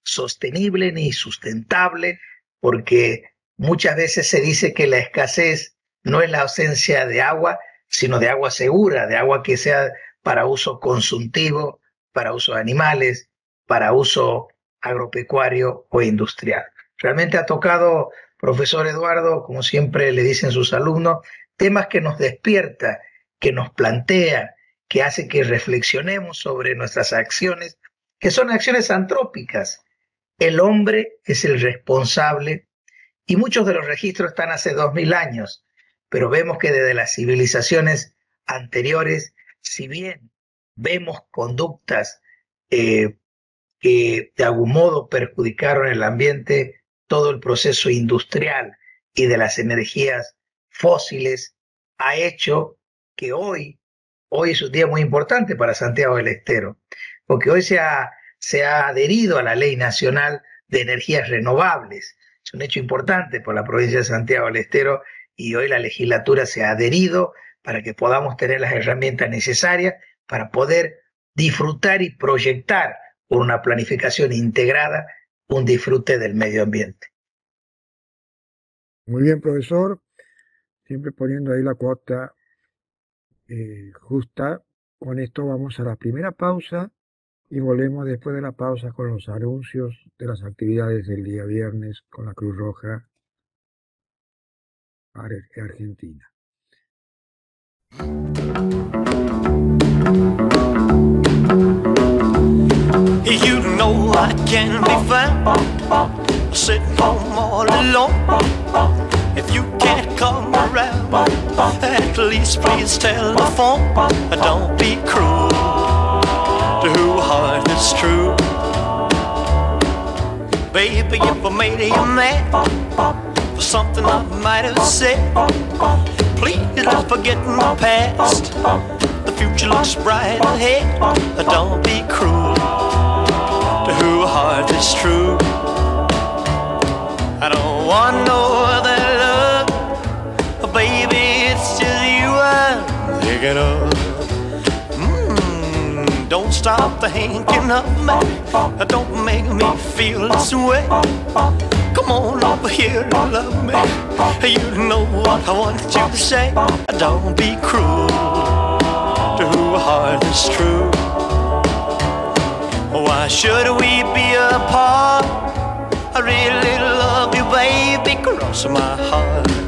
sostenible 0.02 0.90
ni 0.90 1.12
sustentable 1.12 2.18
porque 2.60 3.22
muchas 3.56 3.96
veces 3.96 4.26
se 4.26 4.40
dice 4.40 4.74
que 4.74 4.88
la 4.88 4.98
escasez 4.98 5.76
no 6.02 6.20
es 6.20 6.30
la 6.30 6.40
ausencia 6.40 7.06
de 7.06 7.22
agua, 7.22 7.60
sino 7.86 8.18
de 8.18 8.28
agua 8.28 8.50
segura, 8.50 9.06
de 9.06 9.16
agua 9.16 9.42
que 9.42 9.56
sea 9.56 9.92
para 10.22 10.46
uso 10.46 10.80
consultivo, 10.80 11.80
para 12.12 12.32
uso 12.32 12.54
de 12.54 12.60
animales, 12.60 13.28
para 13.66 13.92
uso 13.92 14.48
agropecuario 14.80 15.86
o 15.90 16.02
industrial. 16.02 16.64
Realmente 16.98 17.38
ha 17.38 17.46
tocado, 17.46 18.10
profesor 18.38 18.86
Eduardo, 18.86 19.44
como 19.44 19.62
siempre 19.62 20.12
le 20.12 20.22
dicen 20.22 20.50
sus 20.50 20.72
alumnos, 20.72 21.18
temas 21.56 21.88
que 21.88 22.00
nos 22.00 22.18
despierta, 22.18 23.00
que 23.38 23.52
nos 23.52 23.70
plantea, 23.70 24.54
que 24.88 25.02
hace 25.02 25.28
que 25.28 25.44
reflexionemos 25.44 26.38
sobre 26.38 26.74
nuestras 26.74 27.12
acciones, 27.12 27.78
que 28.18 28.30
son 28.30 28.50
acciones 28.50 28.90
antrópicas. 28.90 29.84
El 30.38 30.60
hombre 30.60 31.18
es 31.24 31.44
el 31.44 31.60
responsable 31.60 32.68
y 33.26 33.36
muchos 33.36 33.66
de 33.66 33.74
los 33.74 33.86
registros 33.86 34.30
están 34.30 34.50
hace 34.50 34.72
dos 34.72 34.94
mil 34.94 35.12
años, 35.12 35.64
pero 36.08 36.30
vemos 36.30 36.58
que 36.58 36.72
desde 36.72 36.94
las 36.94 37.14
civilizaciones 37.14 38.14
anteriores, 38.46 39.34
si 39.68 39.88
bien 39.88 40.30
vemos 40.74 41.18
conductas 41.30 42.20
eh, 42.70 43.18
que 43.80 44.32
de 44.36 44.44
algún 44.44 44.72
modo 44.72 45.08
perjudicaron 45.08 45.88
el 45.88 46.02
ambiente, 46.02 46.82
todo 47.06 47.30
el 47.30 47.40
proceso 47.40 47.90
industrial 47.90 48.76
y 49.14 49.26
de 49.26 49.38
las 49.38 49.58
energías 49.58 50.36
fósiles 50.70 51.56
ha 51.98 52.16
hecho 52.16 52.78
que 53.16 53.32
hoy, 53.32 53.80
hoy 54.28 54.52
es 54.52 54.62
un 54.62 54.72
día 54.72 54.86
muy 54.86 55.00
importante 55.00 55.56
para 55.56 55.74
Santiago 55.74 56.16
del 56.16 56.28
Estero, 56.28 56.78
porque 57.26 57.50
hoy 57.50 57.62
se 57.62 57.78
ha, 57.78 58.10
se 58.38 58.64
ha 58.64 58.88
adherido 58.88 59.38
a 59.38 59.42
la 59.42 59.54
Ley 59.54 59.76
Nacional 59.76 60.42
de 60.68 60.82
Energías 60.82 61.28
Renovables. 61.28 62.16
Es 62.44 62.54
un 62.54 62.62
hecho 62.62 62.78
importante 62.78 63.40
por 63.40 63.54
la 63.54 63.64
provincia 63.64 63.98
de 63.98 64.04
Santiago 64.04 64.46
del 64.46 64.56
Estero 64.56 65.02
y 65.34 65.54
hoy 65.54 65.68
la 65.68 65.78
legislatura 65.78 66.46
se 66.46 66.64
ha 66.64 66.70
adherido 66.70 67.32
para 67.68 67.82
que 67.82 67.92
podamos 67.92 68.38
tener 68.38 68.62
las 68.62 68.72
herramientas 68.72 69.28
necesarias 69.28 69.96
para 70.26 70.50
poder 70.50 71.00
disfrutar 71.34 72.00
y 72.00 72.16
proyectar 72.16 72.96
por 73.26 73.42
una 73.42 73.60
planificación 73.60 74.32
integrada 74.32 75.06
un 75.48 75.66
disfrute 75.66 76.18
del 76.18 76.34
medio 76.34 76.62
ambiente. 76.62 77.08
Muy 79.04 79.24
bien, 79.24 79.42
profesor 79.42 80.00
siempre 80.86 81.12
poniendo 81.12 81.52
ahí 81.52 81.62
la 81.62 81.74
cuota 81.74 82.34
eh, 83.48 83.92
justa. 84.00 84.64
Con 84.98 85.18
esto 85.18 85.44
vamos 85.44 85.78
a 85.78 85.82
la 85.84 85.96
primera 85.96 86.32
pausa 86.32 86.90
y 87.50 87.60
volvemos 87.60 88.06
después 88.06 88.34
de 88.34 88.40
la 88.40 88.52
pausa 88.52 88.92
con 88.92 89.08
los 89.08 89.28
anuncios 89.28 89.94
de 90.18 90.26
las 90.26 90.42
actividades 90.42 91.06
del 91.06 91.22
día 91.22 91.44
viernes 91.44 92.00
con 92.08 92.24
la 92.24 92.32
Cruz 92.32 92.56
Roja 92.56 93.10
Argentina. 95.12 96.32
You 103.48 103.60
know 103.76 104.12
I 104.12 104.32
can 104.46 104.82
be 104.82 105.08
found 105.08 106.56
sitting 106.56 106.96
home 106.96 107.32
all 107.38 107.64
alone. 107.64 108.12
If 109.36 109.54
you 109.54 109.62
can't 109.78 110.18
come 110.18 110.54
around, 110.54 111.14
at 111.82 112.18
least 112.18 112.60
please 112.60 112.98
tell 112.98 113.34
the 113.34 113.46
phone. 113.56 113.94
Don't 114.30 114.78
be 114.78 114.96
cruel 115.06 115.48
to 115.48 116.88
who 116.98 117.20
heart 117.20 117.68
is 117.70 117.92
true. 117.94 118.34
Baby, 120.72 121.18
if 121.22 121.44
I 121.44 121.50
made 121.56 121.80
you 121.80 122.06
mad 122.06 122.50
for 123.54 123.62
something 123.62 124.04
I 124.04 124.22
might 124.42 124.64
have 124.64 124.78
said, 124.82 125.18
please 126.38 126.84
let's 126.84 127.08
forget 127.08 127.36
the 127.44 127.76
past. 127.78 128.52
The 129.26 129.32
future 129.32 129.68
looks 129.68 129.94
bright 129.94 130.40
ahead. 130.44 130.86
Don't 131.36 131.82
be 131.84 132.04
cruel 132.08 132.54
to 133.86 133.92
who 134.00 134.26
heart 134.26 134.70
is 134.70 134.94
true. 134.94 135.36
I 137.40 137.48
don't 137.52 137.86
want 137.86 138.16
no 138.26 138.40
other 138.76 138.98
love, 139.24 140.72
baby. 140.72 141.24
It's 141.50 141.78
just 141.78 142.02
you 142.18 142.30
I'm 142.30 143.20
thinking 143.22 143.58
of. 143.58 143.92
Mm, 144.94 146.28
don't 146.28 146.52
stop 146.52 147.00
thinking 147.00 147.70
of 147.70 147.86
me. 148.06 148.18
Don't 148.86 149.24
make 149.24 149.48
me 149.60 149.76
feel 149.96 150.28
this 150.28 150.54
way. 150.54 151.77
Come 151.94 152.10
on 152.10 152.44
over 152.44 152.68
here 152.68 153.02
and 153.02 153.32
love 153.32 153.64
me. 153.64 153.74
You 154.48 154.88
know 154.88 155.04
what 155.04 155.46
I 155.48 155.52
want 155.52 155.82
you 155.82 155.90
to 155.90 156.16
say. 156.16 156.52
Don't 156.98 157.36
be 157.36 157.56
cruel 157.62 158.08
to 159.38 159.44
who 159.52 159.76
heart 159.76 160.24
is 160.24 160.48
true. 160.48 160.90
Why 162.90 163.28
should 163.28 163.68
we 163.80 164.02
be 164.14 164.34
apart? 164.34 165.24
I 166.14 166.20
really 166.20 166.78
love 166.78 167.34
you, 167.34 167.44
baby, 167.44 168.20
cross 168.22 168.66
my 168.66 168.96
heart. 169.10 169.67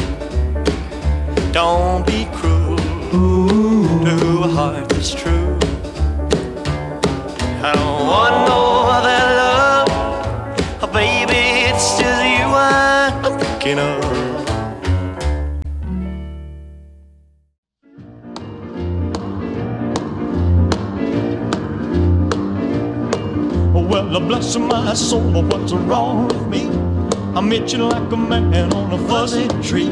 Don't 1.51 2.05
be 2.07 2.29
cruel 2.31 2.77
to 2.77 4.43
a 4.43 4.47
heart 4.47 4.87
that's 4.87 5.13
true. 5.13 5.57
I 7.61 7.73
don't 7.75 8.07
want 8.07 8.47
no 8.47 8.61
other 8.87 9.21
love. 9.35 9.87
Oh, 10.81 10.89
baby, 10.93 11.67
it's 11.67 11.99
just 11.99 12.23
you 12.23 12.45
I'm 12.55 13.37
thinking 13.37 13.79
of. 13.79 13.99
Well, 23.73 24.19
bless 24.21 24.55
my 24.55 24.93
soul, 24.93 25.43
what's 25.43 25.73
wrong 25.73 26.27
with 26.29 26.47
me? 26.47 26.69
I'm 27.35 27.51
itching 27.51 27.81
like 27.81 28.09
a 28.09 28.15
man 28.15 28.71
on 28.73 28.93
a 28.93 28.97
fuzzy 29.07 29.49
tree. 29.61 29.91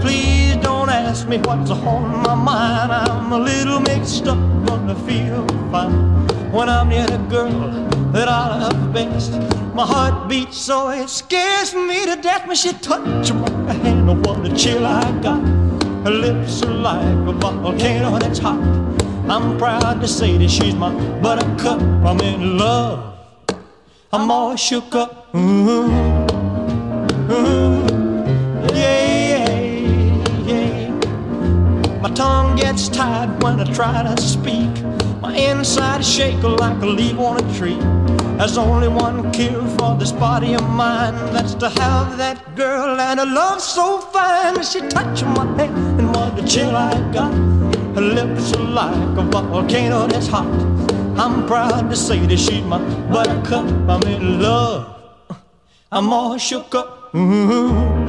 please 0.00 0.56
don't 0.56 0.88
ask 0.88 1.28
me 1.28 1.38
what's 1.38 1.70
on 1.70 2.22
my 2.22 2.34
mind. 2.34 2.92
I'm 2.92 3.32
a 3.32 3.38
little 3.38 3.80
mixed 3.80 4.26
up, 4.26 4.38
gonna 4.66 4.94
feel 5.06 5.46
fine 5.70 6.26
when 6.52 6.68
I'm 6.68 6.88
near 6.88 7.06
the 7.06 7.18
girl 7.28 7.70
that 8.12 8.28
I 8.28 8.58
love 8.58 8.92
best. 8.92 9.32
My 9.74 9.86
heart 9.86 10.28
beats 10.28 10.58
so 10.58 10.88
it 10.88 11.08
scares 11.08 11.74
me 11.74 12.04
to 12.06 12.16
death 12.20 12.46
when 12.46 12.56
she 12.56 12.72
touches 12.72 13.32
my 13.32 13.72
hand. 13.72 14.10
Oh, 14.10 14.14
what 14.14 14.44
a 14.44 14.54
chill 14.56 14.84
I 14.84 15.10
got. 15.22 15.42
Her 16.04 16.10
lips 16.10 16.62
are 16.62 16.72
like 16.72 17.04
a 17.28 17.32
volcano 17.32 18.18
that's 18.18 18.38
hot. 18.38 18.60
I'm 19.28 19.58
proud 19.58 20.00
to 20.00 20.08
say 20.08 20.36
that 20.38 20.50
she's 20.50 20.74
my 20.74 20.92
buttercup. 21.20 21.80
I'm 21.80 22.20
in 22.20 22.58
love. 22.58 23.14
I'm 24.12 24.30
all 24.30 24.56
shook 24.56 24.94
up. 24.94 25.28
My 32.00 32.08
tongue 32.08 32.56
gets 32.56 32.88
tied 32.88 33.42
when 33.42 33.60
I 33.60 33.64
try 33.74 34.02
to 34.02 34.22
speak. 34.22 34.70
My 35.20 35.36
inside 35.36 36.00
is 36.00 36.08
shake 36.08 36.42
like 36.42 36.80
a 36.80 36.86
leaf 36.86 37.18
on 37.18 37.36
a 37.36 37.54
tree. 37.58 37.78
There's 38.38 38.56
only 38.56 38.88
one 38.88 39.30
cure 39.32 39.66
for 39.76 39.96
this 39.98 40.10
body 40.10 40.54
of 40.54 40.66
mine. 40.70 41.14
That's 41.34 41.52
to 41.56 41.68
have 41.68 42.16
that 42.16 42.56
girl 42.56 42.98
and 42.98 43.20
a 43.20 43.26
love 43.26 43.60
so 43.60 44.00
fine. 44.00 44.62
She 44.62 44.80
touched 44.88 45.26
my 45.26 45.44
head 45.58 45.68
and 46.00 46.08
what 46.16 46.38
a 46.38 46.46
chill 46.46 46.74
I 46.74 46.94
got. 47.12 47.34
Her 47.94 48.00
lips 48.00 48.54
are 48.54 48.64
like 48.64 49.18
a 49.18 49.22
volcano 49.22 50.06
that's 50.06 50.26
hot. 50.26 50.46
I'm 51.18 51.46
proud 51.46 51.90
to 51.90 51.96
say 51.96 52.18
that 52.20 52.38
she's 52.38 52.64
my 52.64 52.78
buttercup. 53.12 53.66
I'm 53.90 54.02
in 54.04 54.40
love. 54.40 54.86
I'm 55.92 56.10
all 56.14 56.38
shook 56.38 56.74
up. 56.74 57.14
Ooh, 57.14 58.06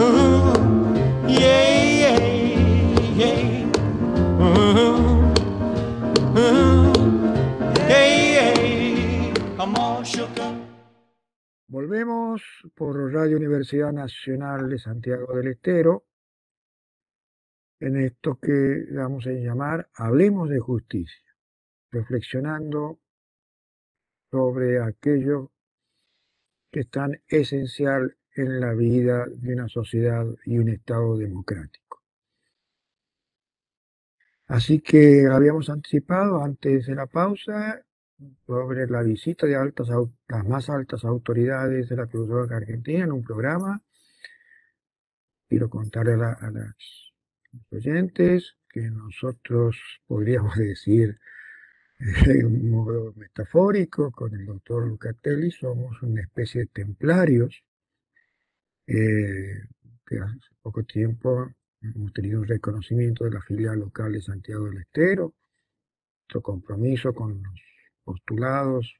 ooh, 0.00 1.28
yeah. 1.28 1.77
Volvemos 11.68 12.42
por 12.74 13.12
Radio 13.12 13.36
Universidad 13.36 13.92
Nacional 13.92 14.68
de 14.68 14.78
Santiago 14.78 15.36
del 15.36 15.48
Estero. 15.48 16.04
En 17.80 17.96
esto 17.96 18.38
que 18.40 18.86
vamos 18.90 19.26
a 19.26 19.30
llamar 19.30 19.88
Hablemos 19.94 20.48
de 20.48 20.58
Justicia, 20.58 21.36
reflexionando 21.90 22.98
sobre 24.30 24.80
aquello 24.82 25.52
que 26.72 26.80
es 26.80 26.90
tan 26.90 27.22
esencial 27.28 28.16
en 28.34 28.60
la 28.60 28.74
vida 28.74 29.26
de 29.28 29.54
una 29.54 29.68
sociedad 29.68 30.26
y 30.44 30.58
un 30.58 30.70
Estado 30.70 31.16
democrático. 31.16 31.87
Así 34.48 34.80
que 34.80 35.26
habíamos 35.30 35.68
anticipado 35.70 36.42
antes 36.42 36.86
de 36.86 36.94
la 36.94 37.06
pausa 37.06 37.84
sobre 38.46 38.86
la 38.86 39.02
visita 39.02 39.46
de 39.46 39.56
altas, 39.56 39.88
las 40.28 40.46
más 40.46 40.68
altas 40.70 41.04
autoridades 41.04 41.88
de 41.88 41.96
la 41.96 42.06
Cruz 42.06 42.28
Roja 42.28 42.56
Argentina 42.56 43.04
en 43.04 43.12
un 43.12 43.22
programa. 43.22 43.82
Quiero 45.48 45.68
contarle 45.68 46.14
a, 46.24 46.32
a 46.32 46.50
las 46.50 46.74
oyentes 47.70 48.56
que 48.68 48.90
nosotros 48.90 49.76
podríamos 50.06 50.56
decir 50.58 51.18
en 51.98 52.46
un 52.46 52.70
modo 52.70 53.12
metafórico 53.16 54.12
con 54.12 54.32
el 54.34 54.46
doctor 54.46 54.86
Lucatelli 54.86 55.50
somos 55.50 56.00
una 56.02 56.22
especie 56.22 56.62
de 56.62 56.66
templarios 56.68 57.64
eh, 58.86 59.62
que 60.06 60.18
hace 60.18 60.38
poco 60.62 60.84
tiempo 60.84 61.50
hemos 61.80 62.12
tenido 62.12 62.40
un 62.40 62.46
reconocimiento 62.46 63.24
de 63.24 63.30
la 63.30 63.42
filial 63.42 63.78
local 63.78 64.12
de 64.12 64.22
Santiago 64.22 64.66
del 64.66 64.78
Estero, 64.78 65.34
nuestro 66.22 66.42
compromiso 66.42 67.14
con 67.14 67.42
los 67.42 67.60
postulados 68.04 68.94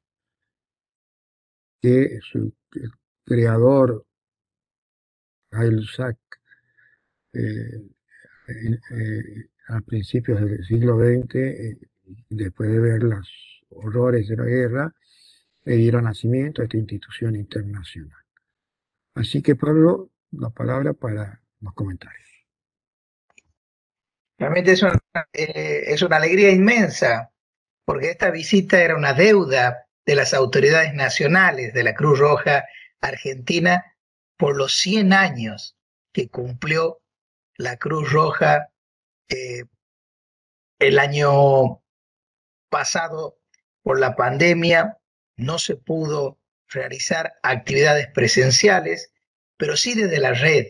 que 1.81 2.19
su 2.23 2.53
creador, 3.25 4.07
Hail 5.51 5.87
Sack, 5.89 6.19
eh, 7.33 7.89
eh, 8.49 9.51
a 9.69 9.81
principios 9.83 10.41
del 10.41 10.65
siglo 10.65 10.99
XX, 10.99 11.35
eh, 11.35 11.79
después 12.31 12.71
de 12.71 12.81
ver 12.81 13.03
los 13.03 13.29
horrores 13.71 14.29
de 14.29 14.37
la 14.37 14.45
guerra, 14.45 14.95
le 15.65 15.77
dieron 15.77 16.05
nacimiento 16.05 16.63
a 16.63 16.65
esta 16.65 16.79
institución 16.79 17.37
internacional. 17.37 18.25
Así 19.15 19.43
que 19.43 19.57
Pablo, 19.57 20.11
la 20.31 20.51
palabra 20.51 20.95
para 20.95 21.43
los 21.61 21.75
comentarios. 21.75 22.28
Realmente 24.39 24.73
es 24.73 24.83
una, 24.83 24.99
eh, 25.33 25.85
es 25.89 26.03
una 26.03 26.17
alegría 26.17 26.51
inmensa, 26.51 27.33
porque 27.85 28.11
esta 28.11 28.31
visita 28.31 28.81
era 28.81 28.97
una 28.97 29.13
deuda 29.13 29.89
de 30.07 30.15
las 30.15 30.33
autoridades 30.33 30.95
nacionales 30.95 31.75
de 31.75 31.83
la 31.83 31.95
Cruz 31.95 32.19
Roja 32.19 32.65
Argentina 33.01 33.97
por 34.37 34.57
los 34.57 34.77
100 34.77 35.13
años 35.13 35.77
que 36.13 36.29
cumplió 36.29 37.01
la 37.57 37.77
Cruz 37.77 38.13
Roja 38.13 38.71
eh, 39.29 39.65
el 40.79 40.99
año 40.99 41.83
pasado 42.71 43.39
por 43.83 43.99
la 43.99 44.15
pandemia. 44.15 44.99
No 45.37 45.59
se 45.59 45.77
pudo 45.77 46.39
realizar 46.69 47.35
actividades 47.43 48.07
presenciales, 48.15 49.13
pero 49.57 49.77
sí 49.77 49.95
desde 49.95 50.21
la 50.21 50.33
red, 50.33 50.69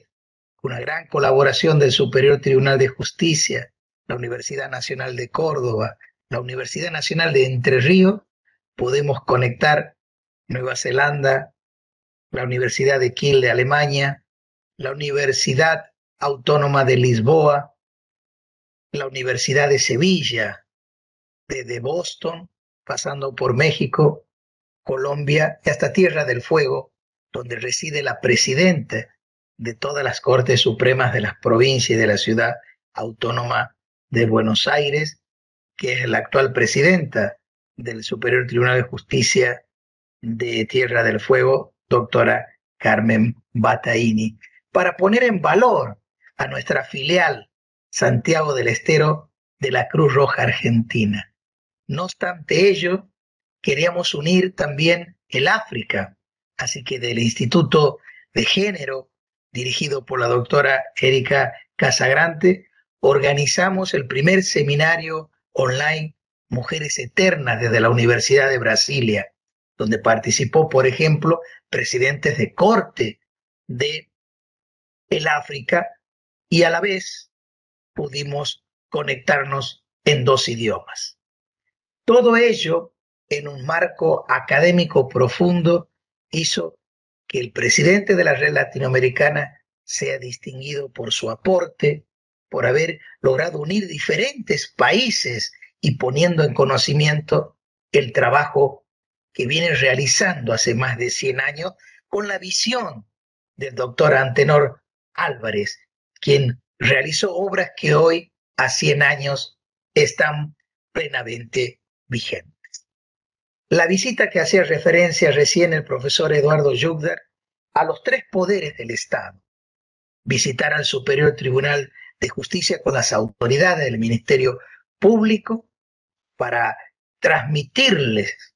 una 0.63 0.81
gran 0.81 1.07
colaboración 1.07 1.79
del 1.79 1.93
Superior 1.93 2.41
Tribunal 2.41 2.79
de 2.79 2.89
Justicia, 2.89 3.73
la 4.07 4.17
Universidad 4.17 4.71
Nacional 4.71 5.17
de 5.17 5.31
Córdoba, 5.31 5.99
la 6.29 6.41
Universidad 6.41 6.91
Nacional 6.91 7.33
de 7.33 7.47
Entre 7.47 7.81
Ríos, 7.81 8.23
podemos 8.77 9.23
conectar 9.25 9.97
Nueva 10.49 10.77
Zelanda, 10.77 11.55
la 12.31 12.45
Universidad 12.45 13.01
de 13.01 13.15
Kiel 13.15 13.41
de 13.41 13.51
Alemania, 13.51 14.25
la 14.77 14.93
Universidad 14.93 15.93
Autónoma 16.19 16.85
de 16.85 16.97
Lisboa, 16.97 17.75
la 18.93 19.07
Universidad 19.07 19.69
de 19.69 19.79
Sevilla, 19.79 20.67
desde 21.49 21.81
Boston, 21.81 22.51
pasando 22.85 23.35
por 23.35 23.55
México, 23.55 24.27
Colombia 24.83 25.61
y 25.65 25.71
hasta 25.71 25.93
Tierra 25.93 26.25
del 26.25 26.43
Fuego, 26.43 26.93
donde 27.33 27.57
reside 27.57 28.03
la 28.03 28.21
presidenta 28.21 29.18
de 29.59 29.75
todas 29.75 30.05
las 30.05 30.21
Cortes 30.21 30.61
Supremas 30.63 31.13
de 31.13 31.21
las 31.21 31.35
provincias 31.37 31.91
y 31.91 32.01
de 32.01 32.07
la 32.07 32.17
ciudad 32.17 32.55
autónoma 32.95 33.77
de 34.09 34.27
Buenos 34.27 34.67
Aires, 34.67 35.21
que 35.77 35.93
es 35.93 36.09
la 36.09 36.19
actual 36.19 36.53
presidenta 36.53 37.37
del 37.77 38.03
Superior 38.03 38.47
Tribunal 38.47 38.77
de 38.77 38.89
Justicia 38.89 39.65
de 40.21 40.65
Tierra 40.65 41.03
del 41.03 41.21
Fuego, 41.21 41.75
doctora 41.89 42.47
Carmen 42.79 43.37
Bataini, 43.53 44.39
para 44.73 44.97
poner 44.97 45.25
en 45.25 45.41
valor 45.41 46.01
a 46.37 46.47
nuestra 46.47 46.85
filial 46.85 47.51
Santiago 47.91 48.55
del 48.55 48.69
Estero 48.69 49.31
de 49.59 49.73
la 49.73 49.89
Cruz 49.89 50.15
Roja 50.15 50.43
Argentina. 50.43 51.35
No 51.87 52.05
obstante 52.05 52.69
ello, 52.69 53.09
queríamos 53.61 54.15
unir 54.15 54.55
también 54.55 55.17
el 55.29 55.49
África, 55.49 56.17
así 56.57 56.85
que 56.85 56.99
del 56.99 57.19
Instituto 57.19 57.99
de 58.35 58.45
Género 58.45 59.11
dirigido 59.53 60.05
por 60.05 60.21
la 60.21 60.27
doctora 60.27 60.85
Erika 61.01 61.53
Casagrante, 61.77 62.69
organizamos 63.01 63.95
el 63.95 64.07
primer 64.07 64.43
seminario 64.43 65.31
online 65.53 66.17
Mujeres 66.49 66.99
Eternas 66.99 67.61
desde 67.61 67.81
la 67.81 67.91
Universidad 67.91 68.49
de 68.49 68.59
Brasilia, 68.59 69.33
donde 69.77 69.99
participó, 69.99 70.69
por 70.69 70.87
ejemplo, 70.87 71.41
presidentes 71.69 72.39
de 72.39 72.55
corte 72.55 73.21
de 73.67 74.11
el 75.11 75.27
África 75.29 75.87
y 76.49 76.63
a 76.63 76.71
la 76.71 76.81
vez 76.81 77.31
pudimos 77.95 78.65
conectarnos 78.89 79.85
en 80.05 80.25
dos 80.25 80.49
idiomas. 80.49 81.19
Todo 82.05 82.37
ello 82.37 82.95
en 83.29 83.49
un 83.49 83.67
marco 83.67 84.25
académico 84.29 85.09
profundo 85.09 85.91
hizo 86.31 86.79
que 87.29 87.39
el 87.39 87.53
presidente 87.53 88.17
de 88.17 88.25
la 88.25 88.35
red 88.35 88.53
latinoamericana 88.53 89.63
sea 89.85 90.19
distinguido 90.19 90.91
por 90.91 91.13
su 91.13 91.31
aporte, 91.31 92.07
por 92.49 92.67
haber 92.67 93.01
logrado 93.21 93.61
unir 93.61 93.87
diferentes 93.87 94.73
países 94.77 95.53
y 95.81 95.97
poniendo 95.97 96.43
en 96.43 96.55
conocimiento 96.55 97.57
el 97.93 98.13
trabajo 98.13 98.87
que 99.33 99.47
viene 99.47 99.75
realizando 99.75 100.53
hace 100.53 100.75
más 100.75 100.99
de 100.99 101.11
100 101.11 101.41
años 101.41 101.73
con 102.09 102.27
la 102.27 102.39
visión 102.39 103.07
del 103.57 103.75
doctor 103.75 104.15
Antenor 104.15 104.83
Álvarez, 105.15 105.79
quien 106.21 106.63
realizó 106.79 107.35
obras 107.35 107.73
que 107.77 107.95
hoy, 107.95 108.33
a 108.57 108.71
100 108.71 109.03
años, 109.03 109.59
están 109.95 110.57
plenamente 110.93 111.81
vigentes. 112.07 112.58
La 113.71 113.87
visita 113.87 114.31
que 114.31 114.41
hacía 114.41 114.65
referencia 114.65 115.31
recién 115.31 115.75
el 115.75 115.85
profesor 115.85 116.33
Eduardo 116.33 116.73
Jugdar 116.79 117.21
a 117.75 117.85
los 117.85 118.03
tres 118.03 118.25
poderes 118.31 118.79
del 118.79 118.91
Estado. 118.91 119.43
Visitar 120.25 120.73
al 120.73 120.87
Superior 120.87 121.37
Tribunal 121.37 121.93
de 122.19 122.29
Justicia 122.31 122.81
con 122.83 122.95
las 122.95 123.13
autoridades 123.13 123.85
del 123.85 123.99
Ministerio 123.99 124.59
Público 124.99 125.69
para 126.37 126.79
transmitirles 127.21 128.55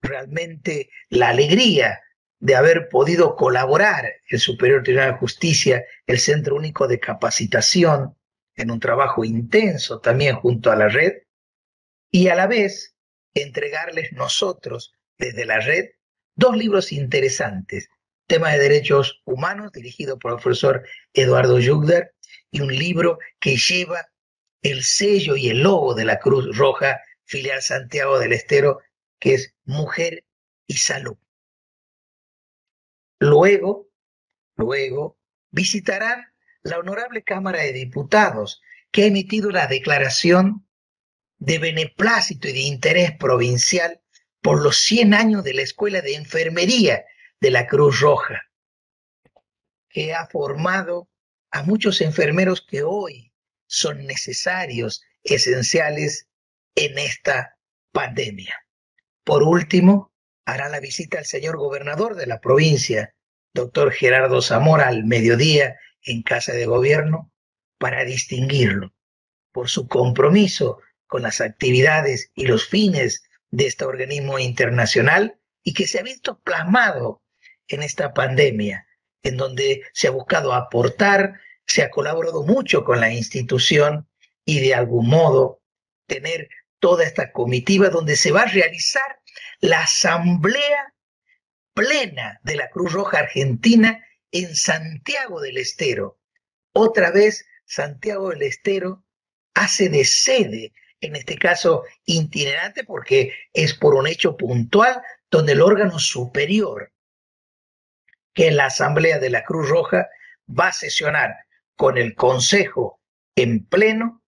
realmente 0.00 0.88
la 1.10 1.28
alegría 1.28 2.00
de 2.38 2.56
haber 2.56 2.88
podido 2.88 3.36
colaborar 3.36 4.10
el 4.26 4.40
Superior 4.40 4.82
Tribunal 4.82 5.12
de 5.12 5.18
Justicia, 5.18 5.84
el 6.06 6.18
Centro 6.18 6.56
Único 6.56 6.88
de 6.88 6.98
Capacitación, 6.98 8.16
en 8.56 8.70
un 8.70 8.80
trabajo 8.80 9.22
intenso 9.22 10.00
también 10.00 10.36
junto 10.36 10.72
a 10.72 10.76
la 10.76 10.88
red, 10.88 11.12
y 12.10 12.28
a 12.28 12.34
la 12.34 12.46
vez 12.46 12.89
entregarles 13.34 14.12
nosotros 14.12 14.92
desde 15.18 15.44
la 15.44 15.60
red 15.60 15.90
dos 16.34 16.56
libros 16.56 16.92
interesantes, 16.92 17.88
Tema 18.26 18.52
de 18.52 18.58
Derechos 18.58 19.20
Humanos, 19.24 19.72
dirigido 19.72 20.18
por 20.18 20.32
el 20.32 20.38
profesor 20.38 20.86
Eduardo 21.12 21.58
Jugder, 21.60 22.14
y 22.50 22.60
un 22.60 22.74
libro 22.74 23.18
que 23.38 23.56
lleva 23.56 24.08
el 24.62 24.82
sello 24.82 25.36
y 25.36 25.48
el 25.48 25.62
logo 25.62 25.94
de 25.94 26.04
la 26.04 26.18
Cruz 26.18 26.56
Roja, 26.56 27.00
filial 27.24 27.62
Santiago 27.62 28.18
del 28.18 28.32
Estero, 28.32 28.80
que 29.18 29.34
es 29.34 29.54
Mujer 29.64 30.24
y 30.66 30.74
Salud. 30.74 31.16
Luego, 33.18 33.90
luego, 34.56 35.18
visitarán 35.50 36.24
la 36.62 36.78
Honorable 36.78 37.22
Cámara 37.22 37.60
de 37.62 37.72
Diputados, 37.72 38.62
que 38.90 39.02
ha 39.02 39.06
emitido 39.06 39.50
la 39.50 39.66
declaración 39.66 40.66
de 41.40 41.58
beneplácito 41.58 42.48
y 42.48 42.52
de 42.52 42.60
interés 42.60 43.12
provincial 43.16 44.00
por 44.40 44.62
los 44.62 44.78
100 44.80 45.14
años 45.14 45.42
de 45.42 45.54
la 45.54 45.62
Escuela 45.62 46.02
de 46.02 46.14
Enfermería 46.14 47.04
de 47.40 47.50
la 47.50 47.66
Cruz 47.66 48.00
Roja, 48.00 48.42
que 49.88 50.14
ha 50.14 50.26
formado 50.26 51.08
a 51.50 51.62
muchos 51.62 52.00
enfermeros 52.02 52.64
que 52.64 52.82
hoy 52.82 53.32
son 53.66 54.06
necesarios, 54.06 55.02
esenciales 55.24 56.28
en 56.74 56.98
esta 56.98 57.58
pandemia. 57.92 58.66
Por 59.24 59.42
último, 59.42 60.12
hará 60.44 60.68
la 60.68 60.80
visita 60.80 61.18
al 61.18 61.26
señor 61.26 61.56
gobernador 61.56 62.16
de 62.16 62.26
la 62.26 62.40
provincia, 62.40 63.14
doctor 63.54 63.92
Gerardo 63.92 64.42
Zamora, 64.42 64.88
al 64.88 65.04
mediodía 65.04 65.78
en 66.02 66.22
Casa 66.22 66.52
de 66.52 66.66
Gobierno, 66.66 67.32
para 67.78 68.04
distinguirlo 68.04 68.92
por 69.52 69.68
su 69.68 69.88
compromiso 69.88 70.80
con 71.10 71.22
las 71.22 71.40
actividades 71.40 72.30
y 72.36 72.46
los 72.46 72.68
fines 72.68 73.24
de 73.50 73.66
este 73.66 73.84
organismo 73.84 74.38
internacional 74.38 75.36
y 75.64 75.74
que 75.74 75.88
se 75.88 75.98
ha 75.98 76.02
visto 76.02 76.38
plasmado 76.38 77.20
en 77.66 77.82
esta 77.82 78.14
pandemia, 78.14 78.86
en 79.24 79.36
donde 79.36 79.82
se 79.92 80.06
ha 80.06 80.12
buscado 80.12 80.54
aportar, 80.54 81.34
se 81.66 81.82
ha 81.82 81.90
colaborado 81.90 82.44
mucho 82.44 82.84
con 82.84 83.00
la 83.00 83.12
institución 83.12 84.08
y 84.44 84.60
de 84.60 84.72
algún 84.72 85.08
modo 85.08 85.60
tener 86.06 86.48
toda 86.78 87.04
esta 87.04 87.32
comitiva 87.32 87.90
donde 87.90 88.14
se 88.14 88.30
va 88.30 88.42
a 88.42 88.52
realizar 88.52 89.18
la 89.58 89.82
asamblea 89.82 90.94
plena 91.74 92.38
de 92.44 92.54
la 92.54 92.70
Cruz 92.70 92.92
Roja 92.92 93.18
Argentina 93.18 94.06
en 94.30 94.54
Santiago 94.54 95.40
del 95.40 95.58
Estero. 95.58 96.20
Otra 96.72 97.10
vez, 97.10 97.46
Santiago 97.64 98.30
del 98.30 98.42
Estero 98.42 99.04
hace 99.54 99.88
de 99.88 100.04
sede 100.04 100.72
en 101.00 101.16
este 101.16 101.36
caso 101.36 101.84
itinerante 102.04 102.84
porque 102.84 103.32
es 103.52 103.74
por 103.74 103.94
un 103.94 104.06
hecho 104.06 104.36
puntual 104.36 105.00
donde 105.30 105.52
el 105.52 105.62
órgano 105.62 105.98
superior, 105.98 106.92
que 108.34 108.48
es 108.48 108.54
la 108.54 108.66
Asamblea 108.66 109.18
de 109.18 109.30
la 109.30 109.44
Cruz 109.44 109.68
Roja, 109.68 110.08
va 110.48 110.68
a 110.68 110.72
sesionar 110.72 111.34
con 111.76 111.96
el 111.98 112.14
Consejo 112.14 113.00
en 113.34 113.64
pleno 113.64 114.22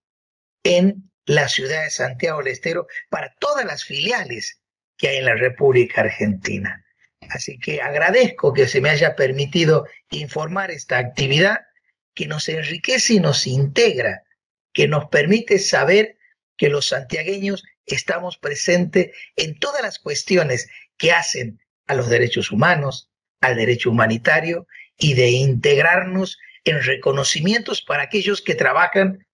en 0.64 1.10
la 1.26 1.48
ciudad 1.48 1.84
de 1.84 1.90
Santiago 1.90 2.38
del 2.38 2.48
Estero 2.48 2.86
para 3.10 3.34
todas 3.38 3.64
las 3.64 3.84
filiales 3.84 4.60
que 4.96 5.08
hay 5.08 5.16
en 5.18 5.26
la 5.26 5.34
República 5.34 6.02
Argentina. 6.02 6.84
Así 7.30 7.58
que 7.58 7.80
agradezco 7.80 8.52
que 8.52 8.66
se 8.66 8.80
me 8.80 8.90
haya 8.90 9.14
permitido 9.14 9.86
informar 10.10 10.70
esta 10.70 10.98
actividad 10.98 11.60
que 12.14 12.26
nos 12.26 12.48
enriquece 12.48 13.14
y 13.14 13.20
nos 13.20 13.46
integra, 13.46 14.22
que 14.72 14.88
nos 14.88 15.08
permite 15.08 15.58
saber 15.58 16.16
que 16.62 16.68
los 16.68 16.86
santiagueños 16.86 17.64
estamos 17.86 18.38
presentes 18.38 19.10
en 19.34 19.58
todas 19.58 19.82
las 19.82 19.98
cuestiones 19.98 20.70
que 20.96 21.10
hacen 21.10 21.60
a 21.88 21.96
los 21.96 22.08
derechos 22.08 22.52
humanos, 22.52 23.10
al 23.40 23.56
derecho 23.56 23.90
humanitario 23.90 24.68
y 24.96 25.14
de 25.14 25.30
integrarnos 25.30 26.38
en 26.62 26.80
reconocimientos 26.84 27.82
para 27.82 28.04
aquellos 28.04 28.42
que 28.42 28.54
trabajan 28.54 29.26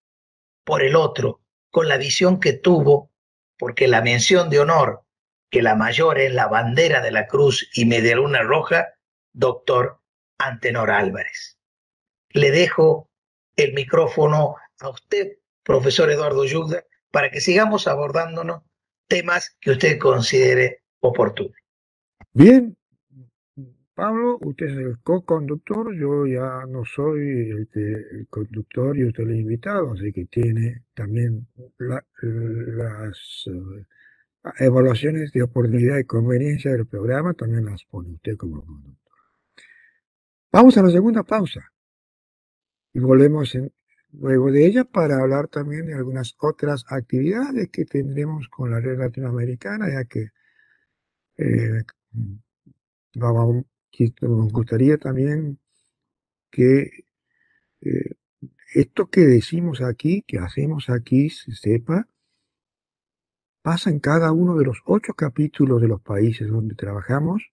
por 0.64 0.82
el 0.82 0.96
otro, 0.96 1.42
con 1.70 1.86
la 1.86 1.98
visión 1.98 2.40
que 2.40 2.54
tuvo, 2.54 3.10
porque 3.58 3.88
la 3.88 4.00
mención 4.00 4.48
de 4.48 4.60
honor, 4.60 5.02
que 5.50 5.60
la 5.60 5.74
mayor 5.74 6.18
es 6.18 6.32
la 6.32 6.46
bandera 6.46 7.02
de 7.02 7.10
la 7.10 7.26
cruz 7.26 7.68
y 7.74 7.84
media 7.84 8.16
luna 8.16 8.40
roja, 8.40 8.94
doctor 9.34 10.00
Antenor 10.38 10.90
Álvarez. 10.90 11.58
Le 12.30 12.50
dejo 12.50 13.10
el 13.54 13.74
micrófono 13.74 14.56
a 14.80 14.88
usted, 14.88 15.36
profesor 15.62 16.10
Eduardo 16.10 16.46
Yugda, 16.46 16.84
para 17.10 17.30
que 17.30 17.40
sigamos 17.40 17.86
abordándonos 17.86 18.62
temas 19.06 19.56
que 19.60 19.72
usted 19.72 19.98
considere 19.98 20.82
oportunos. 21.00 21.56
Bien, 22.32 22.76
Pablo, 23.98 24.38
usted 24.42 24.66
es 24.66 24.78
el 24.78 24.98
co-conductor, 25.02 25.92
yo 25.92 26.24
ya 26.24 26.64
no 26.68 26.84
soy 26.84 27.50
el, 27.50 28.26
conductor 28.30 28.96
y 28.96 29.04
usted 29.04 29.24
el 29.24 29.40
invitado, 29.40 29.92
así 29.92 30.12
que 30.12 30.26
tiene 30.26 30.84
también 30.94 31.48
las 31.78 33.44
eh, 33.46 33.84
evaluaciones 34.60 35.32
de 35.32 35.42
oportunidad 35.42 35.98
y 35.98 36.04
conveniencia 36.04 36.70
del 36.70 36.86
programa, 36.86 37.34
también 37.34 37.64
las 37.64 37.82
pone 37.86 38.10
usted 38.10 38.36
como 38.36 38.64
conductor. 38.64 39.16
Vamos 40.52 40.78
a 40.78 40.82
la 40.82 40.90
segunda 40.90 41.24
pausa 41.24 41.72
y 42.92 43.00
volvemos 43.00 43.52
luego 44.12 44.50
de 44.50 44.66
ella 44.66 44.84
para 44.84 45.18
hablar 45.20 45.48
también 45.48 45.86
de 45.86 45.94
algunas 45.94 46.34
otras 46.40 46.84
actividades 46.88 47.68
que 47.70 47.84
tendremos 47.84 48.48
con 48.48 48.70
la 48.70 48.80
red 48.80 48.98
latinoamericana, 48.98 49.90
ya 49.90 50.04
que 50.04 50.30
eh, 51.36 51.82
vamos 53.14 53.64
nos 54.20 54.52
gustaría 54.52 54.96
también 54.96 55.58
que 56.50 57.04
eh, 57.80 58.14
esto 58.74 59.08
que 59.08 59.22
decimos 59.22 59.80
aquí, 59.80 60.22
que 60.26 60.38
hacemos 60.38 60.90
aquí, 60.90 61.30
se 61.30 61.52
sepa, 61.52 62.06
pasa 63.62 63.90
en 63.90 63.98
cada 63.98 64.30
uno 64.32 64.56
de 64.56 64.64
los 64.64 64.78
ocho 64.84 65.14
capítulos 65.14 65.80
de 65.80 65.88
los 65.88 66.00
países 66.00 66.48
donde 66.48 66.74
trabajamos, 66.74 67.50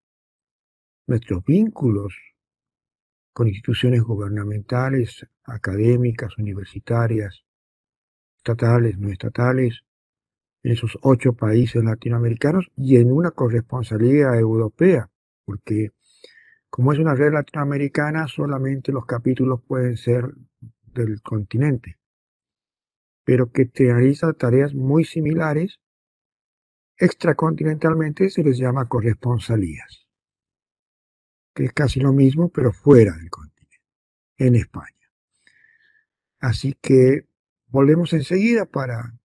nuestros 1.08 1.44
vínculos 1.44 2.16
con 3.36 3.50
instituciones 3.50 4.02
gubernamentales, 4.02 5.28
académicas, 5.44 6.38
universitarias, 6.38 7.44
estatales, 8.38 8.98
no 8.98 9.10
estatales, 9.10 9.82
en 10.64 10.72
esos 10.72 10.98
ocho 11.02 11.34
países 11.34 11.84
latinoamericanos 11.84 12.72
y 12.78 12.96
en 12.96 13.12
una 13.12 13.32
corresponsabilidad 13.32 14.40
europea, 14.40 15.10
porque 15.44 15.92
como 16.70 16.94
es 16.94 17.00
una 17.00 17.14
red 17.14 17.34
latinoamericana, 17.34 18.26
solamente 18.30 18.94
los 18.94 19.06
capítulos 19.06 19.60
pueden 19.68 19.98
ser 19.98 20.34
del 20.94 21.22
continente, 21.22 21.98
pero 23.26 23.52
que 23.52 23.70
realiza 23.76 24.32
tareas 24.32 24.74
muy 24.74 25.04
similares, 25.04 25.82
extracontinentalmente 26.98 28.30
se 28.30 28.44
les 28.44 28.58
llama 28.58 28.88
corresponsalías, 28.88 30.05
que 31.56 31.66
es 31.66 31.74
casi 31.74 32.00
lo 32.00 32.14
mismo, 32.14 32.50
pero 32.50 32.72
fuera 32.72 33.14
del 33.14 33.32
continente, 33.32 33.82
en 34.38 34.56
España. 34.56 35.10
Así 36.40 36.76
que 36.80 37.26
volvemos 37.68 38.14
enseguida 38.14 38.66
para, 38.66 39.18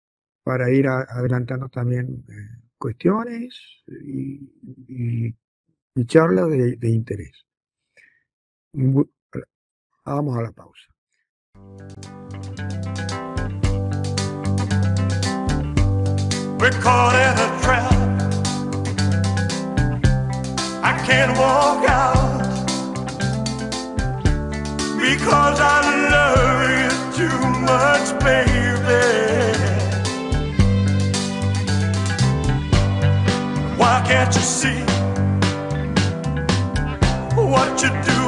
para 0.43 0.71
ir 0.71 0.89
adelantando 0.89 1.69
también 1.69 2.25
eh, 2.29 2.63
cuestiones 2.79 3.61
y 3.89 5.35
y 5.95 6.07
charla 6.07 6.47
de, 6.47 6.89
interés. 6.89 7.47
Vamos 10.05 10.39
a 10.39 10.43
la 10.43 10.53
pausa. 10.53 10.87
We're. 16.59 18.00
Can't 21.11 21.37
walk 21.37 21.83
out 21.89 22.39
because 25.07 25.59
I 25.61 25.79
love 26.15 26.61
you 26.79 26.91
too 27.19 27.41
much, 27.71 28.07
baby. 28.27 29.07
Why 33.77 33.95
can't 34.07 34.33
you 34.37 34.43
see? 34.43 34.81
what 37.35 37.83
you're 37.83 38.03
doing 38.03 38.20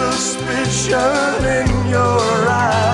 suspicion 0.00 1.44
in 1.44 1.88
your 1.88 2.48
eyes? 2.48 2.89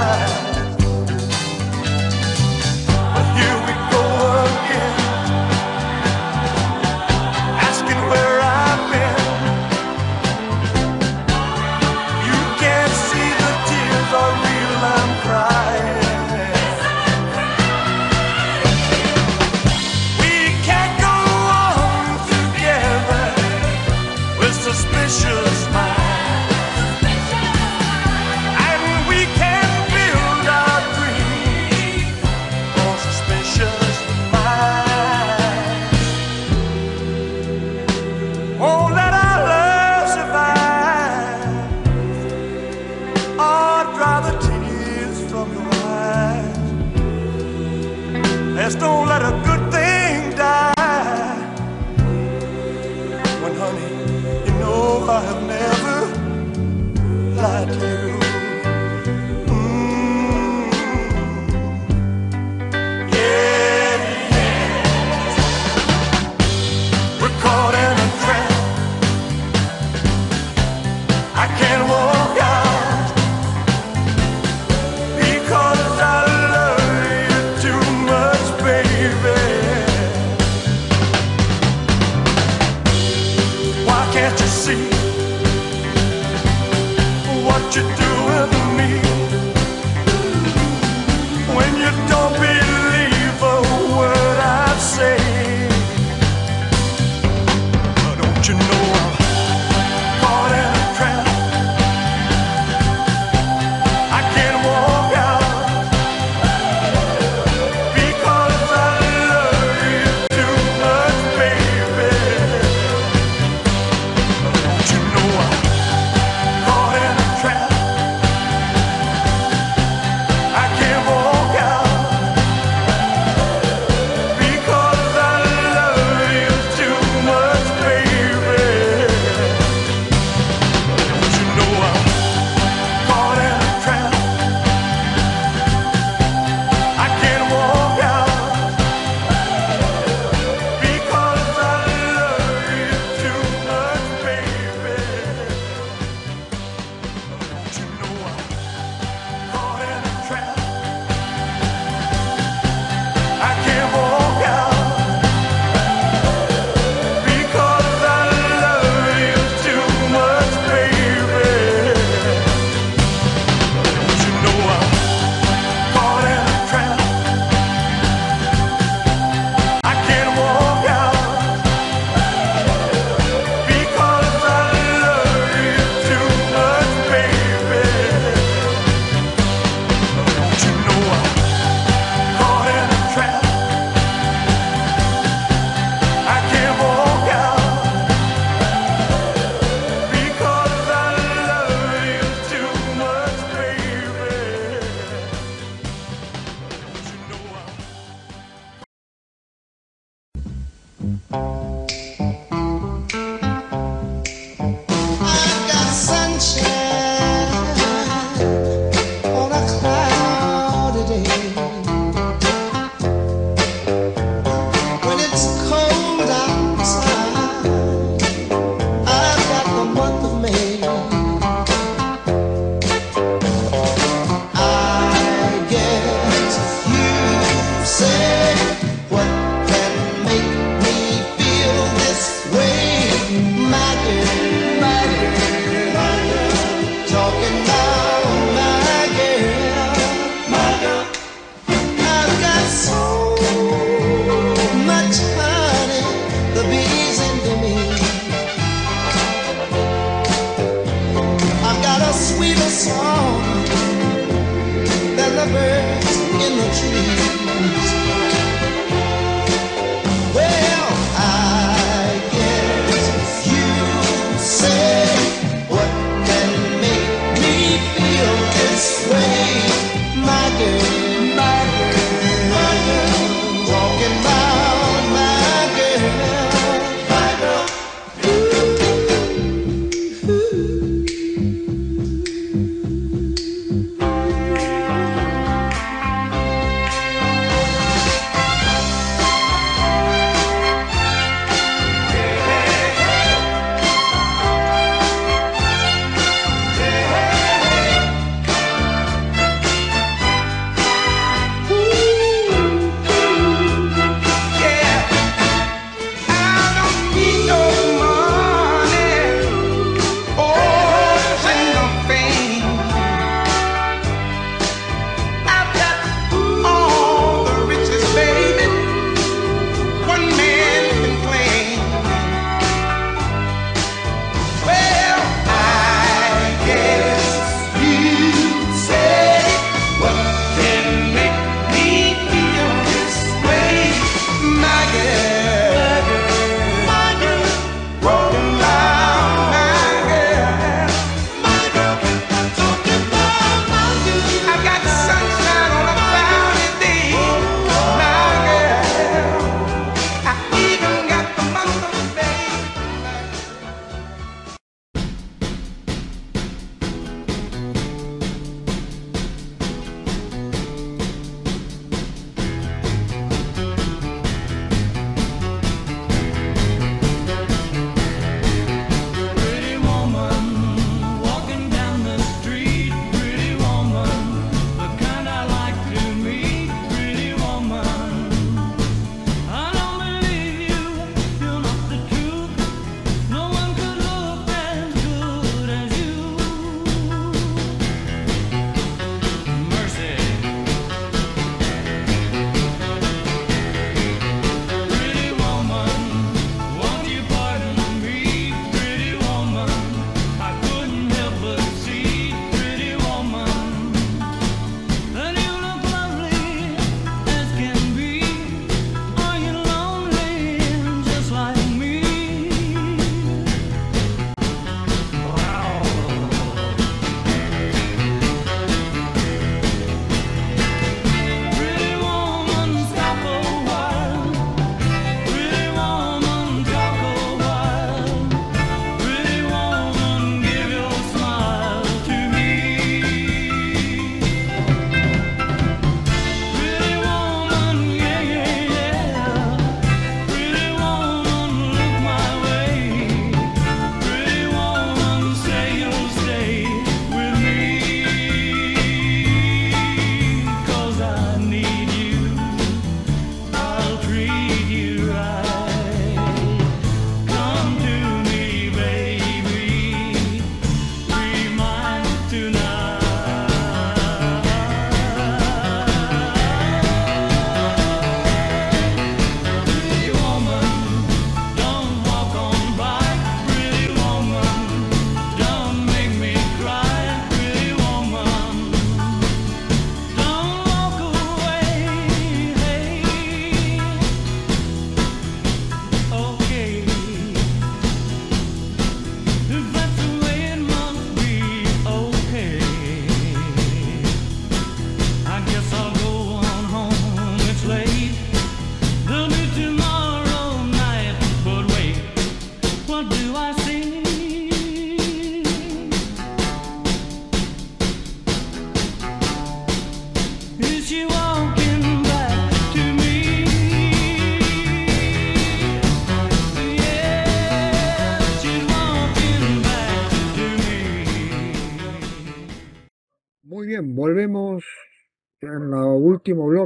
I 120.59 120.69
can't 120.69 120.86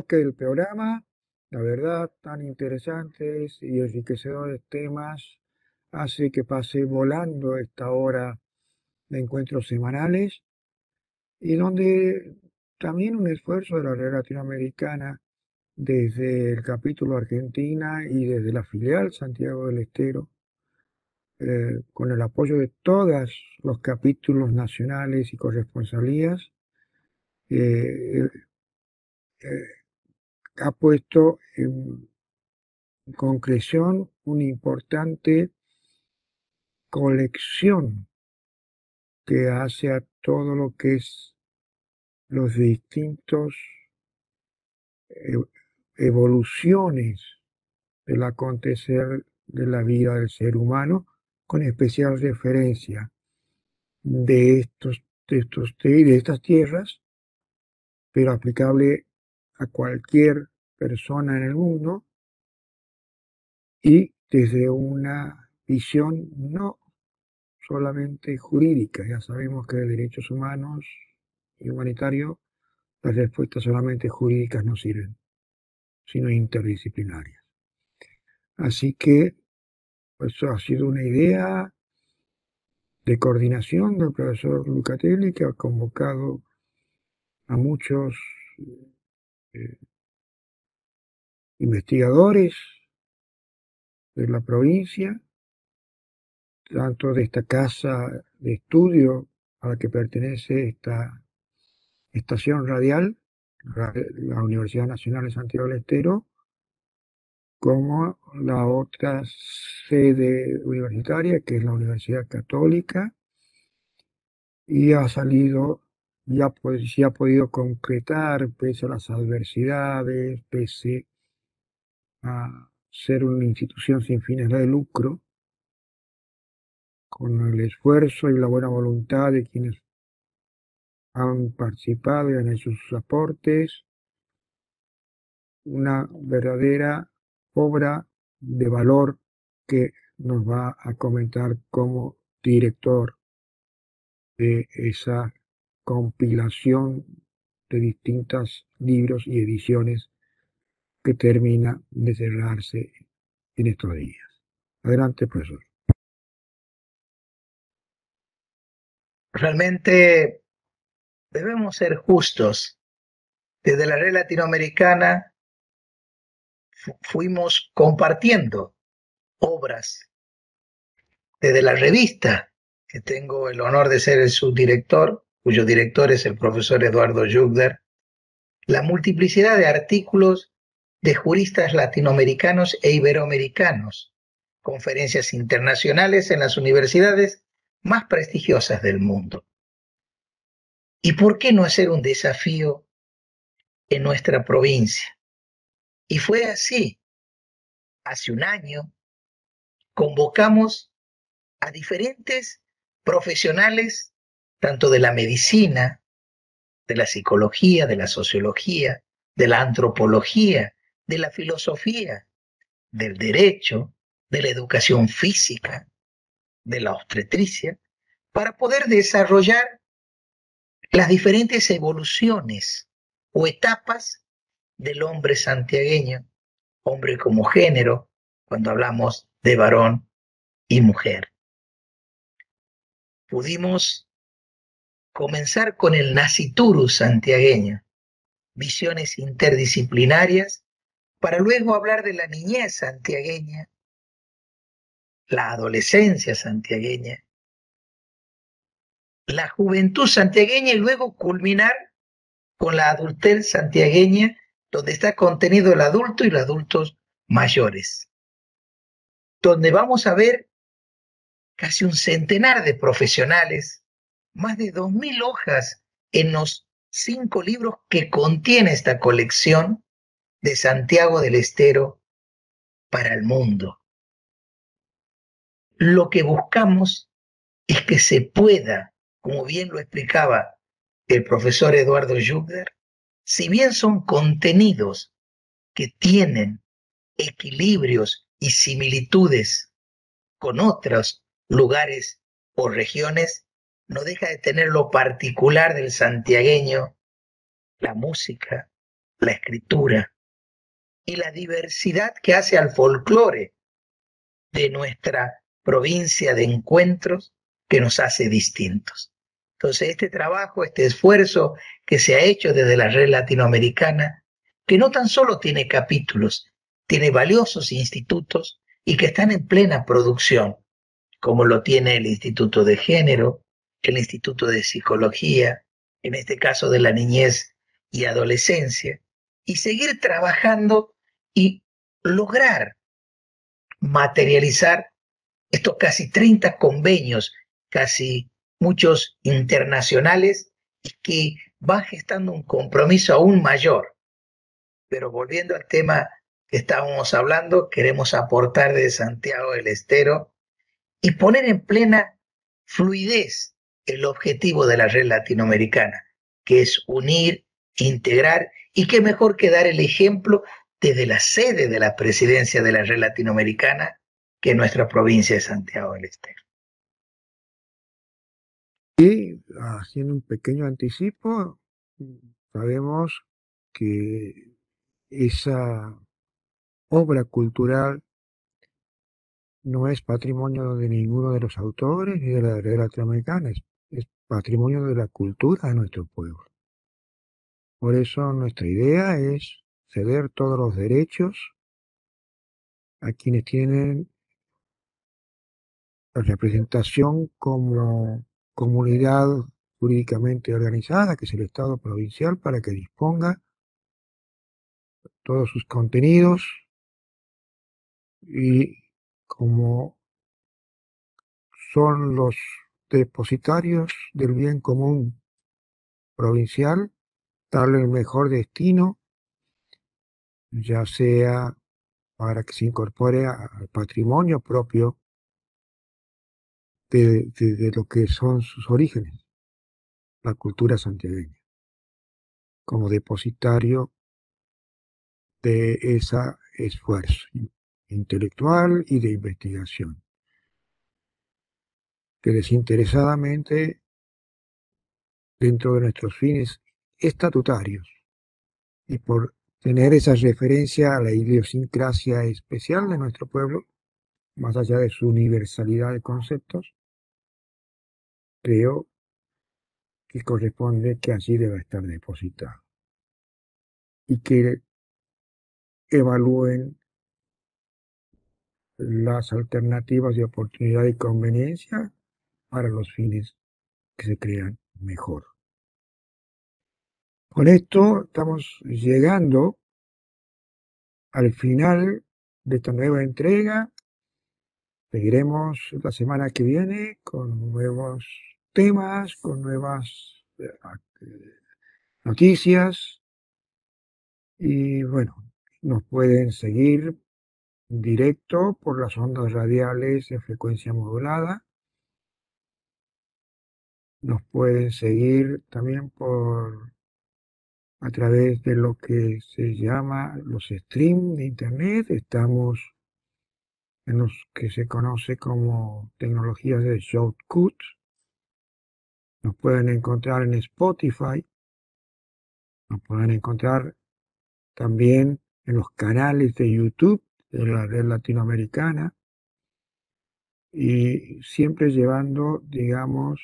bloque 0.00 0.16
del 0.16 0.34
programa. 0.34 1.04
La 1.50 1.60
verdad, 1.60 2.10
tan 2.22 2.42
interesantes 2.42 3.58
y 3.60 3.80
enriquecedores 3.80 4.62
temas 4.70 5.38
hace 5.92 6.30
que 6.30 6.44
pase 6.44 6.84
volando 6.84 7.58
esta 7.58 7.90
hora 7.90 8.38
de 9.10 9.20
encuentros 9.20 9.66
semanales 9.66 10.42
y 11.40 11.56
donde 11.56 12.36
también 12.78 13.16
un 13.16 13.28
esfuerzo 13.28 13.76
de 13.76 13.84
la 13.84 13.94
red 13.94 14.12
latinoamericana 14.12 15.20
desde 15.76 16.52
el 16.52 16.62
capítulo 16.62 17.16
Argentina 17.16 18.04
y 18.08 18.24
desde 18.24 18.52
la 18.52 18.64
filial 18.64 19.12
Santiago 19.12 19.66
del 19.66 19.78
Estero, 19.78 20.28
eh, 21.40 21.82
con 21.92 22.10
el 22.10 22.22
apoyo 22.22 22.56
de 22.58 22.72
todos 22.82 23.30
los 23.62 23.80
capítulos 23.80 24.52
nacionales 24.52 25.32
y 25.32 25.36
corresponsalías, 25.36 26.52
eh, 27.50 28.28
eh, 29.42 29.79
ha 30.60 30.72
puesto 30.72 31.38
en 31.56 32.08
concreción 33.16 34.10
una 34.24 34.44
importante 34.44 35.50
colección 36.90 38.06
que 39.24 39.48
hace 39.48 39.92
a 39.92 40.04
todo 40.20 40.54
lo 40.54 40.74
que 40.76 40.96
es 40.96 41.34
los 42.28 42.54
distintos 42.54 43.56
evoluciones 45.96 47.22
del 48.06 48.22
acontecer 48.22 49.26
de 49.46 49.66
la 49.66 49.82
vida 49.82 50.14
del 50.14 50.30
ser 50.30 50.56
humano, 50.56 51.06
con 51.46 51.62
especial 51.62 52.20
referencia 52.20 53.10
de 54.02 54.60
estos, 54.60 55.02
de 55.28 55.44
de 55.82 56.16
estas 56.16 56.40
tierras, 56.40 57.00
pero 58.12 58.32
aplicable 58.32 59.06
a 59.60 59.66
cualquier 59.66 60.48
persona 60.78 61.36
en 61.36 61.42
el 61.42 61.54
mundo 61.54 62.04
y 63.82 64.14
desde 64.30 64.70
una 64.70 65.50
visión 65.66 66.30
no 66.36 66.78
solamente 67.68 68.38
jurídica, 68.38 69.06
ya 69.06 69.20
sabemos 69.20 69.66
que 69.66 69.76
de 69.76 69.86
derechos 69.86 70.30
humanos 70.30 70.84
y 71.58 71.68
humanitarios 71.68 72.38
las 73.02 73.14
respuestas 73.14 73.62
solamente 73.62 74.08
jurídicas 74.08 74.64
no 74.64 74.76
sirven 74.76 75.16
sino 76.06 76.28
interdisciplinarias. 76.28 77.40
Así 78.56 78.94
que 78.94 79.36
pues, 80.16 80.34
eso 80.34 80.48
ha 80.48 80.58
sido 80.58 80.88
una 80.88 81.02
idea 81.02 81.72
de 83.04 83.18
coordinación 83.18 83.98
del 83.98 84.12
profesor 84.12 84.66
Lucatelli 84.66 85.32
que 85.32 85.44
ha 85.44 85.52
convocado 85.52 86.42
a 87.46 87.56
muchos 87.56 88.16
eh, 89.52 89.78
investigadores 91.58 92.54
de 94.14 94.28
la 94.28 94.40
provincia, 94.40 95.20
tanto 96.68 97.12
de 97.12 97.22
esta 97.24 97.42
casa 97.42 98.24
de 98.38 98.54
estudio 98.54 99.28
a 99.60 99.68
la 99.68 99.76
que 99.76 99.88
pertenece 99.88 100.68
esta 100.68 101.22
estación 102.12 102.66
radial, 102.66 103.16
la 103.62 104.42
Universidad 104.42 104.86
Nacional 104.86 105.24
de 105.24 105.32
Santiago 105.32 105.68
del 105.68 105.78
Estero, 105.78 106.26
como 107.58 108.18
la 108.34 108.66
otra 108.66 109.22
sede 109.88 110.58
universitaria, 110.64 111.40
que 111.40 111.56
es 111.56 111.64
la 111.64 111.72
Universidad 111.72 112.26
Católica, 112.26 113.14
y 114.66 114.92
ha 114.94 115.08
salido, 115.08 115.82
ya 116.30 116.54
se 116.86 117.04
ha 117.04 117.10
podido 117.10 117.50
concretar, 117.50 118.48
pese 118.50 118.86
a 118.86 118.90
las 118.90 119.10
adversidades, 119.10 120.40
pese 120.48 121.08
a 122.22 122.70
ser 122.88 123.24
una 123.24 123.44
institución 123.44 124.00
sin 124.00 124.22
fines 124.22 124.48
de 124.48 124.64
lucro, 124.64 125.20
con 127.08 127.40
el 127.52 127.60
esfuerzo 127.60 128.30
y 128.30 128.38
la 128.38 128.46
buena 128.46 128.68
voluntad 128.68 129.32
de 129.32 129.44
quienes 129.44 129.82
han 131.14 131.50
participado 131.52 132.30
y 132.30 132.34
han 132.34 132.48
hecho 132.48 132.70
sus 132.70 132.96
aportes, 132.96 133.84
una 135.64 136.08
verdadera 136.12 137.10
obra 137.54 138.06
de 138.38 138.68
valor 138.68 139.18
que 139.66 139.92
nos 140.18 140.48
va 140.48 140.76
a 140.78 140.94
comentar 140.94 141.58
como 141.70 142.18
director 142.40 143.16
de 144.38 144.68
esa 144.74 145.34
compilación 145.90 147.04
de 147.68 147.80
distintos 147.80 148.64
libros 148.78 149.26
y 149.26 149.40
ediciones 149.40 150.08
que 151.02 151.14
termina 151.14 151.82
de 151.90 152.14
cerrarse 152.14 152.92
en 153.56 153.66
estos 153.66 153.94
días. 153.94 154.28
Adelante, 154.84 155.26
profesor. 155.26 155.58
Realmente 159.32 160.44
debemos 161.32 161.74
ser 161.74 161.96
justos. 161.96 162.78
Desde 163.64 163.84
la 163.84 163.96
red 163.96 164.12
latinoamericana 164.12 165.34
fuimos 167.02 167.72
compartiendo 167.74 168.76
obras. 169.40 170.08
Desde 171.40 171.62
la 171.62 171.74
revista, 171.74 172.52
que 172.86 173.00
tengo 173.00 173.50
el 173.50 173.60
honor 173.60 173.88
de 173.88 173.98
ser 173.98 174.20
el 174.20 174.30
subdirector, 174.30 175.26
cuyo 175.42 175.64
director 175.64 176.12
es 176.12 176.26
el 176.26 176.36
profesor 176.36 176.84
Eduardo 176.84 177.22
Jugder, 177.30 177.80
la 178.66 178.82
multiplicidad 178.82 179.56
de 179.56 179.66
artículos 179.66 180.52
de 181.02 181.14
juristas 181.14 181.72
latinoamericanos 181.72 182.78
e 182.82 182.92
iberoamericanos, 182.92 184.12
conferencias 184.60 185.32
internacionales 185.32 186.30
en 186.30 186.40
las 186.40 186.56
universidades 186.56 187.42
más 187.82 188.04
prestigiosas 188.04 188.82
del 188.82 188.98
mundo. 188.98 189.46
¿Y 191.02 191.14
por 191.14 191.38
qué 191.38 191.52
no 191.52 191.64
hacer 191.64 191.88
un 191.90 192.02
desafío 192.02 192.86
en 193.88 194.02
nuestra 194.02 194.44
provincia? 194.44 195.18
Y 196.06 196.18
fue 196.18 196.44
así. 196.44 197.00
Hace 198.04 198.32
un 198.32 198.42
año 198.42 198.92
convocamos 199.94 200.92
a 201.60 201.70
diferentes 201.70 202.60
profesionales, 203.04 204.09
tanto 204.60 204.90
de 204.90 204.98
la 204.98 205.12
medicina, 205.12 206.00
de 206.86 206.96
la 206.96 207.06
psicología, 207.06 207.86
de 207.86 207.96
la 207.96 208.06
sociología, 208.06 209.02
de 209.34 209.48
la 209.48 209.62
antropología, 209.62 210.74
de 211.06 211.18
la 211.18 211.30
filosofía, 211.30 212.26
del 212.92 213.16
derecho, 213.16 213.94
de 214.28 214.42
la 214.42 214.48
educación 214.48 215.08
física, 215.08 215.88
de 216.64 216.80
la 216.80 216.92
obstetricia, 216.92 217.78
para 218.32 218.56
poder 218.56 218.84
desarrollar 218.84 219.80
las 220.92 221.08
diferentes 221.08 221.70
evoluciones 221.70 222.88
o 223.32 223.46
etapas 223.46 224.24
del 224.76 225.02
hombre 225.02 225.36
santiagueño, 225.36 226.26
hombre 226.82 227.16
como 227.16 227.44
género, 227.44 228.10
cuando 228.44 228.70
hablamos 228.70 229.28
de 229.42 229.56
varón 229.56 230.08
y 230.68 230.80
mujer. 230.80 231.32
Pudimos 233.28 234.09
comenzar 235.12 235.76
con 235.76 235.94
el 235.94 236.14
naciturus 236.14 236.96
santiagueño, 236.96 237.82
visiones 238.54 239.18
interdisciplinarias, 239.18 240.64
para 241.20 241.38
luego 241.38 241.74
hablar 241.74 242.02
de 242.02 242.14
la 242.14 242.26
niñez 242.26 242.76
santiagueña, 242.76 243.68
la 245.28 245.52
adolescencia 245.52 246.34
santiagueña, 246.34 247.24
la 249.26 249.48
juventud 249.48 250.06
santiagueña 250.06 250.72
y 250.72 250.78
luego 250.78 251.14
culminar 251.14 251.74
con 252.56 252.76
la 252.76 252.90
adultez 252.90 253.50
santiagueña, 253.50 254.36
donde 254.70 254.92
está 254.92 255.14
contenido 255.14 255.72
el 255.72 255.80
adulto 255.80 256.24
y 256.24 256.30
los 256.30 256.42
adultos 256.42 256.98
mayores, 257.26 258.10
donde 259.40 259.70
vamos 259.70 260.06
a 260.06 260.14
ver 260.14 260.50
casi 261.56 261.84
un 261.84 261.94
centenar 261.94 262.64
de 262.64 262.74
profesionales, 262.74 263.79
más 264.34 264.56
de 264.58 264.70
dos 264.70 264.90
mil 264.92 265.22
hojas 265.22 265.82
en 266.12 266.32
los 266.32 266.68
cinco 266.90 267.42
libros 267.42 267.74
que 267.88 268.10
contiene 268.10 268.72
esta 268.72 268.98
colección 268.98 269.84
de 270.42 270.56
Santiago 270.56 271.20
del 271.20 271.34
Estero 271.34 272.00
para 272.90 273.14
el 273.14 273.22
mundo. 273.22 273.80
Lo 275.76 276.10
que 276.10 276.22
buscamos 276.22 277.10
es 277.66 277.82
que 277.82 277.98
se 277.98 278.22
pueda 278.22 278.90
como 279.20 279.44
bien 279.44 279.68
lo 279.68 279.78
explicaba 279.78 280.56
el 281.06 281.24
profesor 281.24 281.74
Eduardo 281.74 282.14
Jugder, 282.14 282.74
si 283.24 283.48
bien 283.48 283.72
son 283.72 284.04
contenidos 284.04 285.12
que 285.74 285.88
tienen 285.98 286.62
equilibrios 287.16 288.26
y 288.38 288.50
similitudes 288.50 289.72
con 290.38 290.60
otros 290.60 291.22
lugares 291.48 292.20
o 292.54 292.68
regiones, 292.68 293.46
no 293.90 294.04
deja 294.04 294.28
de 294.28 294.38
tener 294.38 294.68
lo 294.68 294.88
particular 294.88 295.74
del 295.74 295.90
santiagueño 295.90 296.96
la 297.80 297.94
música, 297.94 298.70
la 299.18 299.32
escritura 299.32 300.14
y 301.04 301.16
la 301.16 301.32
diversidad 301.32 302.14
que 302.22 302.34
hace 302.34 302.56
al 302.56 302.70
folclore 302.70 303.52
de 304.52 304.70
nuestra 304.70 305.42
provincia 305.64 306.34
de 306.34 306.44
encuentros 306.44 307.34
que 307.68 307.80
nos 307.80 307.98
hace 307.98 308.28
distintos. 308.28 309.12
Entonces, 309.58 309.88
este 309.88 310.08
trabajo, 310.08 310.62
este 310.62 310.86
esfuerzo 310.86 311.54
que 311.84 311.98
se 311.98 312.14
ha 312.14 312.20
hecho 312.20 312.52
desde 312.52 312.76
la 312.76 312.88
red 312.88 313.08
latinoamericana, 313.08 314.24
que 314.66 314.78
no 314.78 314.92
tan 314.92 315.08
solo 315.08 315.40
tiene 315.40 315.66
capítulos, 315.66 316.46
tiene 316.86 317.10
valiosos 317.10 317.72
institutos 317.72 318.60
y 318.84 318.96
que 318.96 319.06
están 319.06 319.32
en 319.32 319.48
plena 319.48 319.84
producción, 319.84 320.56
como 321.18 321.44
lo 321.44 321.62
tiene 321.62 321.96
el 321.96 322.06
Instituto 322.06 322.64
de 322.64 322.76
Género, 322.76 323.44
el 323.82 323.98
Instituto 323.98 324.46
de 324.46 324.62
Psicología, 324.62 325.64
en 326.02 326.14
este 326.14 326.36
caso 326.36 326.70
de 326.70 326.80
la 326.80 326.92
niñez 326.92 327.54
y 327.90 328.04
adolescencia, 328.04 329.00
y 329.44 329.56
seguir 329.56 330.00
trabajando 330.00 330.94
y 331.34 331.62
lograr 332.02 332.76
materializar 333.80 334.90
estos 335.50 335.76
casi 335.78 336.10
30 336.10 336.58
convenios, 336.58 337.32
casi 337.70 338.30
muchos 338.58 339.18
internacionales, 339.22 340.52
y 340.82 340.90
que 341.02 341.34
van 341.58 341.84
gestando 341.84 342.32
un 342.32 342.42
compromiso 342.42 343.14
aún 343.14 343.42
mayor. 343.42 343.96
Pero 344.88 345.10
volviendo 345.10 345.54
al 345.54 345.66
tema 345.66 346.08
que 346.46 346.58
estábamos 346.58 347.14
hablando, 347.14 347.68
queremos 347.70 348.14
aportar 348.14 348.74
de 348.74 348.90
Santiago 348.90 349.52
del 349.52 349.66
Estero 349.66 350.32
y 351.00 351.12
poner 351.12 351.44
en 351.44 351.60
plena 351.60 352.18
fluidez 352.64 353.54
el 353.90 354.04
objetivo 354.04 354.66
de 354.66 354.76
la 354.76 354.88
red 354.88 355.04
latinoamericana, 355.04 356.04
que 356.44 356.62
es 356.62 356.82
unir, 356.86 357.44
integrar 357.76 358.50
y 358.72 358.86
qué 358.86 359.00
mejor 359.00 359.36
que 359.36 359.50
dar 359.50 359.66
el 359.66 359.80
ejemplo 359.80 360.42
desde 360.80 361.06
la 361.06 361.20
sede 361.20 361.68
de 361.68 361.78
la 361.78 361.96
presidencia 361.96 362.62
de 362.62 362.72
la 362.72 362.82
red 362.82 362.98
latinoamericana 362.98 364.00
que 364.40 364.54
nuestra 364.54 364.88
provincia 364.88 365.36
de 365.36 365.40
Santiago 365.42 365.92
del 365.94 366.06
Estero. 366.06 366.42
Y 368.96 369.40
haciendo 369.58 370.14
un 370.14 370.22
pequeño 370.22 370.66
anticipo, 370.66 371.58
sabemos 372.52 373.22
que 373.72 374.56
esa 375.10 375.98
obra 376.90 377.24
cultural 377.24 378.02
no 379.62 379.88
es 379.88 380.02
patrimonio 380.02 380.76
de 380.76 380.88
ninguno 380.88 381.32
de 381.32 381.40
los 381.40 381.58
autores 381.58 382.20
ni 382.20 382.28
de 382.28 382.42
la 382.42 382.60
red 382.60 382.78
latinoamericana, 382.78 383.50
patrimonio 384.30 384.84
de 384.84 384.94
la 384.94 385.08
cultura 385.08 385.68
de 385.68 385.74
nuestro 385.74 386.06
pueblo. 386.06 386.46
Por 387.80 387.96
eso 387.96 388.32
nuestra 388.32 388.68
idea 388.68 389.18
es 389.18 389.64
ceder 389.88 390.30
todos 390.30 390.56
los 390.56 390.76
derechos 390.76 391.36
a 393.00 393.12
quienes 393.12 393.44
tienen 393.44 394.08
la 396.14 396.22
representación 396.22 397.32
como 397.38 398.24
comunidad 398.54 399.26
jurídicamente 399.80 400.54
organizada, 400.54 401.16
que 401.16 401.24
es 401.24 401.34
el 401.34 401.42
Estado 401.42 401.78
provincial, 401.78 402.38
para 402.38 402.60
que 402.60 402.70
disponga 402.70 403.42
todos 405.24 405.50
sus 405.50 405.64
contenidos 405.64 406.46
y 408.22 408.76
como 409.26 409.98
son 411.72 412.14
los 412.14 412.36
depositarios 412.98 413.92
del 414.12 414.32
bien 414.32 414.60
común 414.60 415.20
provincial, 416.16 416.92
darle 417.50 417.80
el 417.80 417.88
mejor 417.88 418.28
destino, 418.28 418.98
ya 420.50 420.84
sea 420.84 421.56
para 422.16 422.42
que 422.42 422.52
se 422.52 422.66
incorpore 422.66 423.26
al 423.26 423.68
patrimonio 423.68 424.40
propio 424.40 424.98
de, 426.90 427.70
lo 427.74 427.84
que 427.84 428.06
son 428.06 428.42
sus 428.42 428.68
orígenes, 428.68 429.24
la 430.22 430.34
cultura 430.34 430.76
santiagueña, 430.76 431.40
como 432.64 432.88
depositario 432.88 433.92
de 435.42 435.78
ese 435.80 436.18
esfuerzo 436.58 437.26
intelectual 437.88 438.84
y 438.86 439.00
de 439.00 439.12
investigación, 439.12 440.02
que 442.20 442.30
desinteresadamente, 442.30 443.80
dentro 445.38 445.74
de 445.74 445.80
nuestros 445.80 446.16
fines 446.16 446.60
estatutarios, 446.98 447.88
y 448.86 448.98
por 448.98 449.34
tener 449.60 449.94
esa 449.94 450.14
referencia 450.14 450.96
a 450.96 451.00
la 451.00 451.12
idiosincrasia 451.12 452.24
especial 452.24 452.88
de 452.88 452.98
nuestro 452.98 453.26
pueblo, 453.26 453.66
más 454.36 454.56
allá 454.56 454.78
de 454.78 454.90
su 454.90 455.08
universalidad 455.08 455.92
de 455.92 456.00
conceptos, 456.00 456.74
creo 458.42 458.86
que 460.08 460.22
corresponde 460.22 460.98
que 460.98 461.12
allí 461.12 461.36
deba 461.36 461.58
estar 461.58 461.82
depositado. 461.82 462.62
Y 464.06 464.18
que 464.20 464.62
evalúen 465.88 466.78
las 468.76 469.32
alternativas 469.32 470.16
de 470.16 470.24
oportunidad 470.24 470.84
y 470.84 470.94
conveniencia 470.94 471.92
para 472.50 472.68
los 472.68 472.92
fines 472.92 473.34
que 473.96 474.06
se 474.06 474.18
crean 474.18 474.58
mejor. 474.80 475.24
Con 477.28 477.46
esto 477.48 478.04
estamos 478.04 478.58
llegando 478.64 479.56
al 481.12 481.32
final 481.32 482.04
de 482.44 482.56
esta 482.56 482.72
nueva 482.72 483.02
entrega. 483.02 483.70
Seguiremos 484.90 485.70
la 485.82 485.92
semana 485.92 486.30
que 486.30 486.42
viene 486.42 486.98
con 487.04 487.52
nuevos 487.52 488.04
temas, 488.52 489.14
con 489.16 489.42
nuevas 489.42 490.24
eh, 490.38 490.48
noticias. 492.04 493.00
Y 494.38 494.82
bueno, 494.82 495.14
nos 495.62 495.84
pueden 495.84 496.32
seguir 496.32 496.96
directo 497.68 498.58
por 498.60 498.80
las 498.80 498.96
ondas 498.96 499.32
radiales 499.32 500.08
de 500.08 500.18
frecuencia 500.18 500.72
modulada. 500.72 501.44
Nos 504.02 504.22
pueden 504.30 504.70
seguir 504.70 505.42
también 505.50 505.90
por 505.90 506.72
a 507.80 507.90
través 507.90 508.42
de 508.42 508.54
lo 508.54 508.74
que 508.74 509.20
se 509.20 509.54
llama 509.54 510.16
los 510.24 510.48
streams 510.48 511.16
de 511.16 511.26
internet. 511.26 511.90
Estamos 511.90 512.60
en 513.86 513.98
los 513.98 514.12
que 514.34 514.50
se 514.50 514.66
conoce 514.66 515.16
como 515.16 515.90
tecnologías 515.98 516.62
de 516.62 516.78
shortcut. 516.78 517.54
Nos 519.22 519.36
pueden 519.36 519.68
encontrar 519.68 520.22
en 520.22 520.34
Spotify. 520.34 521.24
Nos 522.68 522.80
pueden 522.82 523.10
encontrar 523.10 523.74
también 524.54 525.20
en 525.44 525.56
los 525.56 525.70
canales 525.70 526.34
de 526.34 526.50
YouTube 526.50 527.02
de 527.30 527.46
la 527.46 527.66
red 527.66 527.84
latinoamericana 527.84 528.94
y 530.52 531.22
siempre 531.22 531.70
llevando, 531.70 532.40
digamos, 532.44 533.20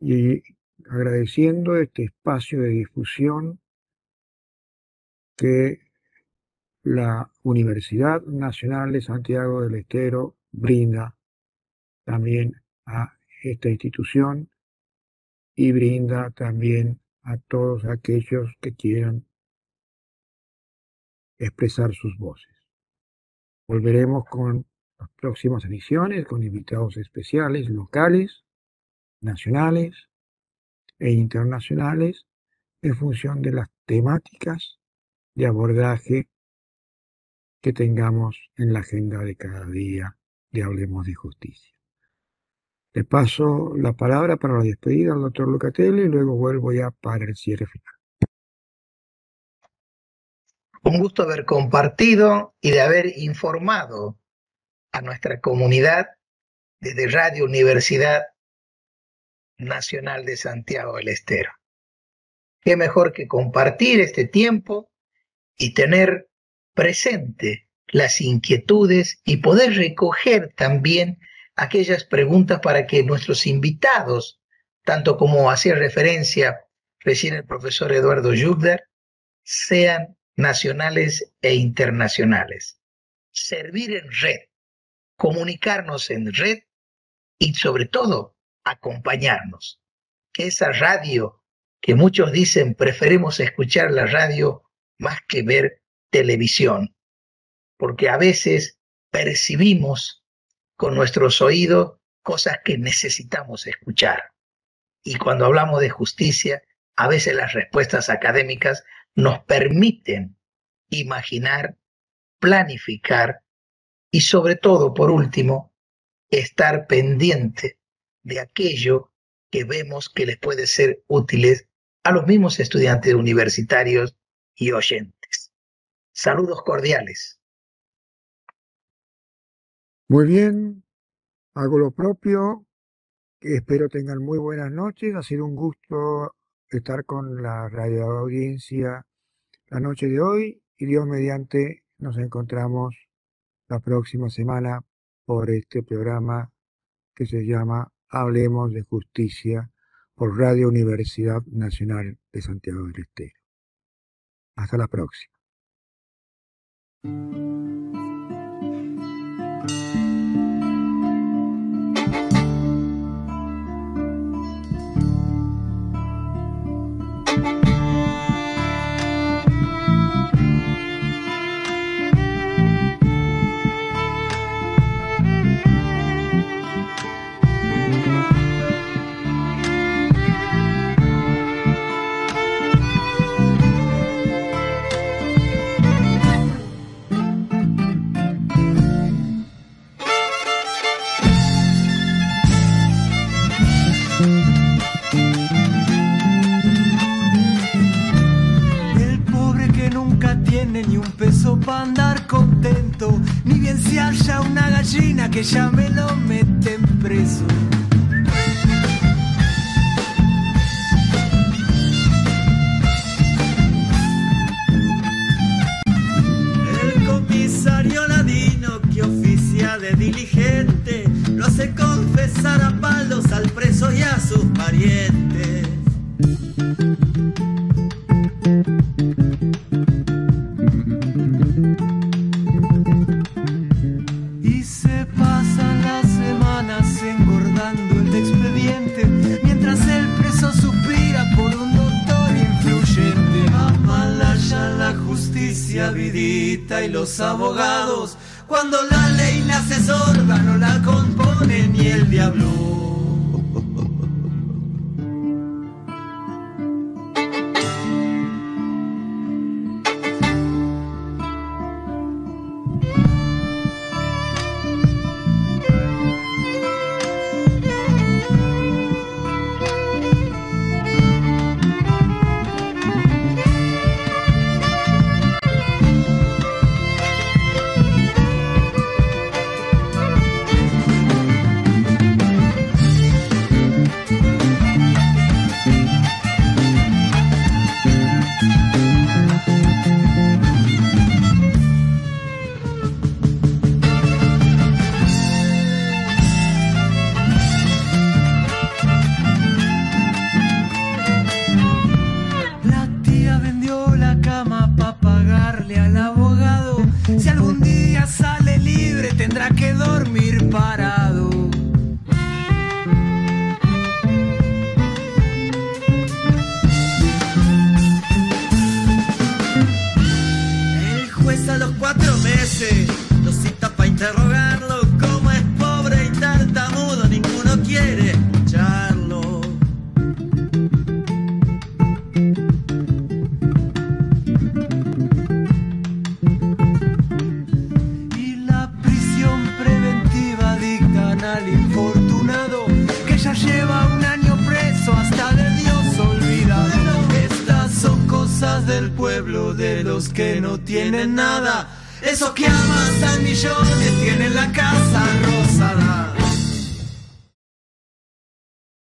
y 0.00 0.42
agradeciendo 0.88 1.76
este 1.76 2.04
espacio 2.04 2.62
de 2.62 2.68
difusión 2.68 3.60
que 5.36 5.80
la 6.82 7.30
Universidad 7.42 8.22
Nacional 8.22 8.92
de 8.92 9.02
Santiago 9.02 9.62
del 9.62 9.74
Estero 9.74 10.36
brinda 10.52 11.16
también 12.04 12.54
a 12.86 13.18
esta 13.42 13.68
institución 13.68 14.50
y 15.54 15.72
brinda 15.72 16.30
también 16.30 17.00
a 17.22 17.36
todos 17.36 17.84
aquellos 17.84 18.50
que 18.60 18.74
quieran 18.74 19.26
expresar 21.38 21.92
sus 21.94 22.16
voces. 22.16 22.54
Volveremos 23.68 24.24
con 24.24 24.66
las 24.98 25.10
próximas 25.10 25.64
ediciones, 25.64 26.26
con 26.26 26.42
invitados 26.42 26.96
especiales 26.96 27.68
locales, 27.68 28.44
nacionales 29.20 30.08
e 30.98 31.10
internacionales, 31.10 32.26
en 32.82 32.94
función 32.94 33.42
de 33.42 33.52
las 33.52 33.68
temáticas 33.86 34.78
de 35.34 35.46
abordaje 35.46 36.28
que 37.60 37.72
tengamos 37.72 38.50
en 38.56 38.72
la 38.72 38.80
agenda 38.80 39.18
de 39.18 39.36
cada 39.36 39.64
día 39.66 40.16
de 40.50 40.62
Hablemos 40.62 41.06
de 41.06 41.14
Justicia. 41.14 41.74
Le 42.94 43.04
paso 43.04 43.76
la 43.76 43.92
palabra 43.92 44.36
para 44.36 44.58
la 44.58 44.64
despedida 44.64 45.12
al 45.12 45.20
doctor 45.20 45.48
Lucatelli 45.48 46.02
y 46.02 46.08
luego 46.08 46.36
vuelvo 46.36 46.72
ya 46.72 46.90
para 46.90 47.24
el 47.24 47.36
cierre 47.36 47.66
final. 47.66 47.94
Un 50.84 51.00
gusto 51.00 51.24
haber 51.24 51.44
compartido 51.44 52.54
y 52.60 52.70
de 52.70 52.80
haber 52.80 53.18
informado 53.18 54.18
a 54.92 55.02
nuestra 55.02 55.40
comunidad 55.40 56.06
desde 56.80 57.08
Radio 57.08 57.44
Universidad 57.44 58.22
Nacional 59.58 60.24
de 60.24 60.36
Santiago 60.36 60.96
del 60.96 61.08
Estero. 61.08 61.50
qué 62.62 62.76
mejor 62.76 63.12
que 63.12 63.26
compartir 63.26 64.00
este 64.00 64.24
tiempo 64.24 64.90
y 65.56 65.74
tener 65.74 66.28
presente 66.74 67.68
las 67.88 68.20
inquietudes 68.20 69.20
y 69.24 69.38
poder 69.38 69.74
recoger 69.74 70.52
también 70.54 71.18
aquellas 71.56 72.04
preguntas 72.04 72.60
para 72.60 72.86
que 72.86 73.02
nuestros 73.02 73.46
invitados, 73.46 74.40
tanto 74.84 75.16
como 75.16 75.50
hacía 75.50 75.74
referencia 75.74 76.60
recién 77.00 77.34
el 77.34 77.44
profesor 77.44 77.92
Eduardo 77.92 78.30
Jugder, 78.30 78.84
sean 79.42 80.16
nacionales 80.36 81.32
e 81.40 81.54
internacionales. 81.54 82.80
Servir 83.32 83.96
en 83.96 84.10
red, 84.10 84.40
comunicarnos 85.16 86.10
en 86.10 86.32
red 86.32 86.58
y 87.38 87.54
sobre 87.54 87.86
todo 87.86 88.37
acompañarnos. 88.70 89.80
Que 90.32 90.46
esa 90.46 90.72
radio 90.72 91.42
que 91.80 91.94
muchos 91.94 92.32
dicen 92.32 92.74
preferimos 92.74 93.40
escuchar 93.40 93.90
la 93.90 94.06
radio 94.06 94.64
más 94.98 95.20
que 95.28 95.42
ver 95.42 95.82
televisión, 96.10 96.94
porque 97.76 98.08
a 98.08 98.16
veces 98.16 98.78
percibimos 99.10 100.24
con 100.76 100.94
nuestros 100.94 101.40
oídos 101.40 101.98
cosas 102.22 102.58
que 102.64 102.78
necesitamos 102.78 103.66
escuchar. 103.66 104.32
Y 105.02 105.16
cuando 105.16 105.46
hablamos 105.46 105.80
de 105.80 105.90
justicia, 105.90 106.62
a 106.96 107.08
veces 107.08 107.34
las 107.34 107.52
respuestas 107.52 108.10
académicas 108.10 108.84
nos 109.14 109.40
permiten 109.44 110.36
imaginar, 110.90 111.76
planificar 112.40 113.42
y 114.10 114.22
sobre 114.22 114.56
todo, 114.56 114.94
por 114.94 115.10
último, 115.10 115.72
estar 116.30 116.86
pendiente 116.86 117.77
de 118.28 118.40
aquello 118.40 119.10
que 119.50 119.64
vemos 119.64 120.08
que 120.08 120.26
les 120.26 120.38
puede 120.38 120.66
ser 120.66 121.02
útiles 121.06 121.66
a 122.04 122.12
los 122.12 122.26
mismos 122.26 122.60
estudiantes 122.60 123.14
universitarios 123.14 124.16
y 124.54 124.72
oyentes. 124.72 125.52
Saludos 126.12 126.62
cordiales. 126.62 127.40
Muy 130.08 130.26
bien, 130.26 130.84
hago 131.54 131.78
lo 131.78 131.90
propio. 131.90 132.66
Espero 133.40 133.88
tengan 133.88 134.18
muy 134.18 134.38
buenas 134.38 134.70
noches. 134.70 135.14
Ha 135.14 135.22
sido 135.22 135.44
un 135.44 135.54
gusto 135.54 136.34
estar 136.68 137.04
con 137.04 137.42
la 137.42 137.68
radio 137.68 138.04
audiencia 138.04 139.06
la 139.68 139.80
noche 139.80 140.06
de 140.06 140.20
hoy 140.20 140.62
y 140.76 140.86
Dios 140.86 141.06
mediante 141.06 141.84
nos 141.98 142.16
encontramos 142.18 142.94
la 143.68 143.80
próxima 143.80 144.30
semana 144.30 144.82
por 145.24 145.50
este 145.50 145.82
programa 145.82 146.50
que 147.14 147.26
se 147.26 147.44
llama 147.44 147.90
Hablemos 148.08 148.72
de 148.72 148.82
Justicia 148.82 149.70
por 150.14 150.38
Radio 150.38 150.68
Universidad 150.68 151.42
Nacional 151.46 152.18
de 152.32 152.42
Santiago 152.42 152.86
del 152.86 153.02
Estero. 153.02 153.40
Hasta 154.56 154.76
la 154.76 154.88
próxima. 154.88 155.38
Para 201.64 201.82
andar 201.82 202.26
contento, 202.26 203.18
ni 203.44 203.58
bien 203.58 203.80
se 203.80 203.98
haya 203.98 204.42
una 204.42 204.68
gallina 204.68 205.30
que 205.30 205.42
ya 205.42 205.70
me 205.70 205.88
lo 205.88 206.14
meten 206.16 206.82
preso. 207.00 207.44
El 216.82 217.04
comisario 217.06 218.06
ladino 218.06 218.80
que 218.92 219.02
oficia 219.02 219.78
de 219.78 219.92
diligente 219.94 221.04
lo 221.30 221.46
hace 221.46 221.74
confesar 221.74 222.60
a 222.60 222.78
palos 222.78 223.32
al 223.32 223.48
preso 223.50 223.90
y 223.90 224.02
a 224.02 224.20
sus 224.20 224.44
parientes. 224.54 225.87
Y 246.68 246.88
los 246.88 247.18
abogados 247.18 248.18
cuando 248.46 248.76
la 248.90 249.08
ley 249.08 249.42
nace 249.46 249.82
sorda 249.82 250.36
no 250.38 250.58
la 250.58 250.82
compone 250.82 251.66
ni 251.68 251.86
el 251.86 252.10
diablo. 252.10 252.87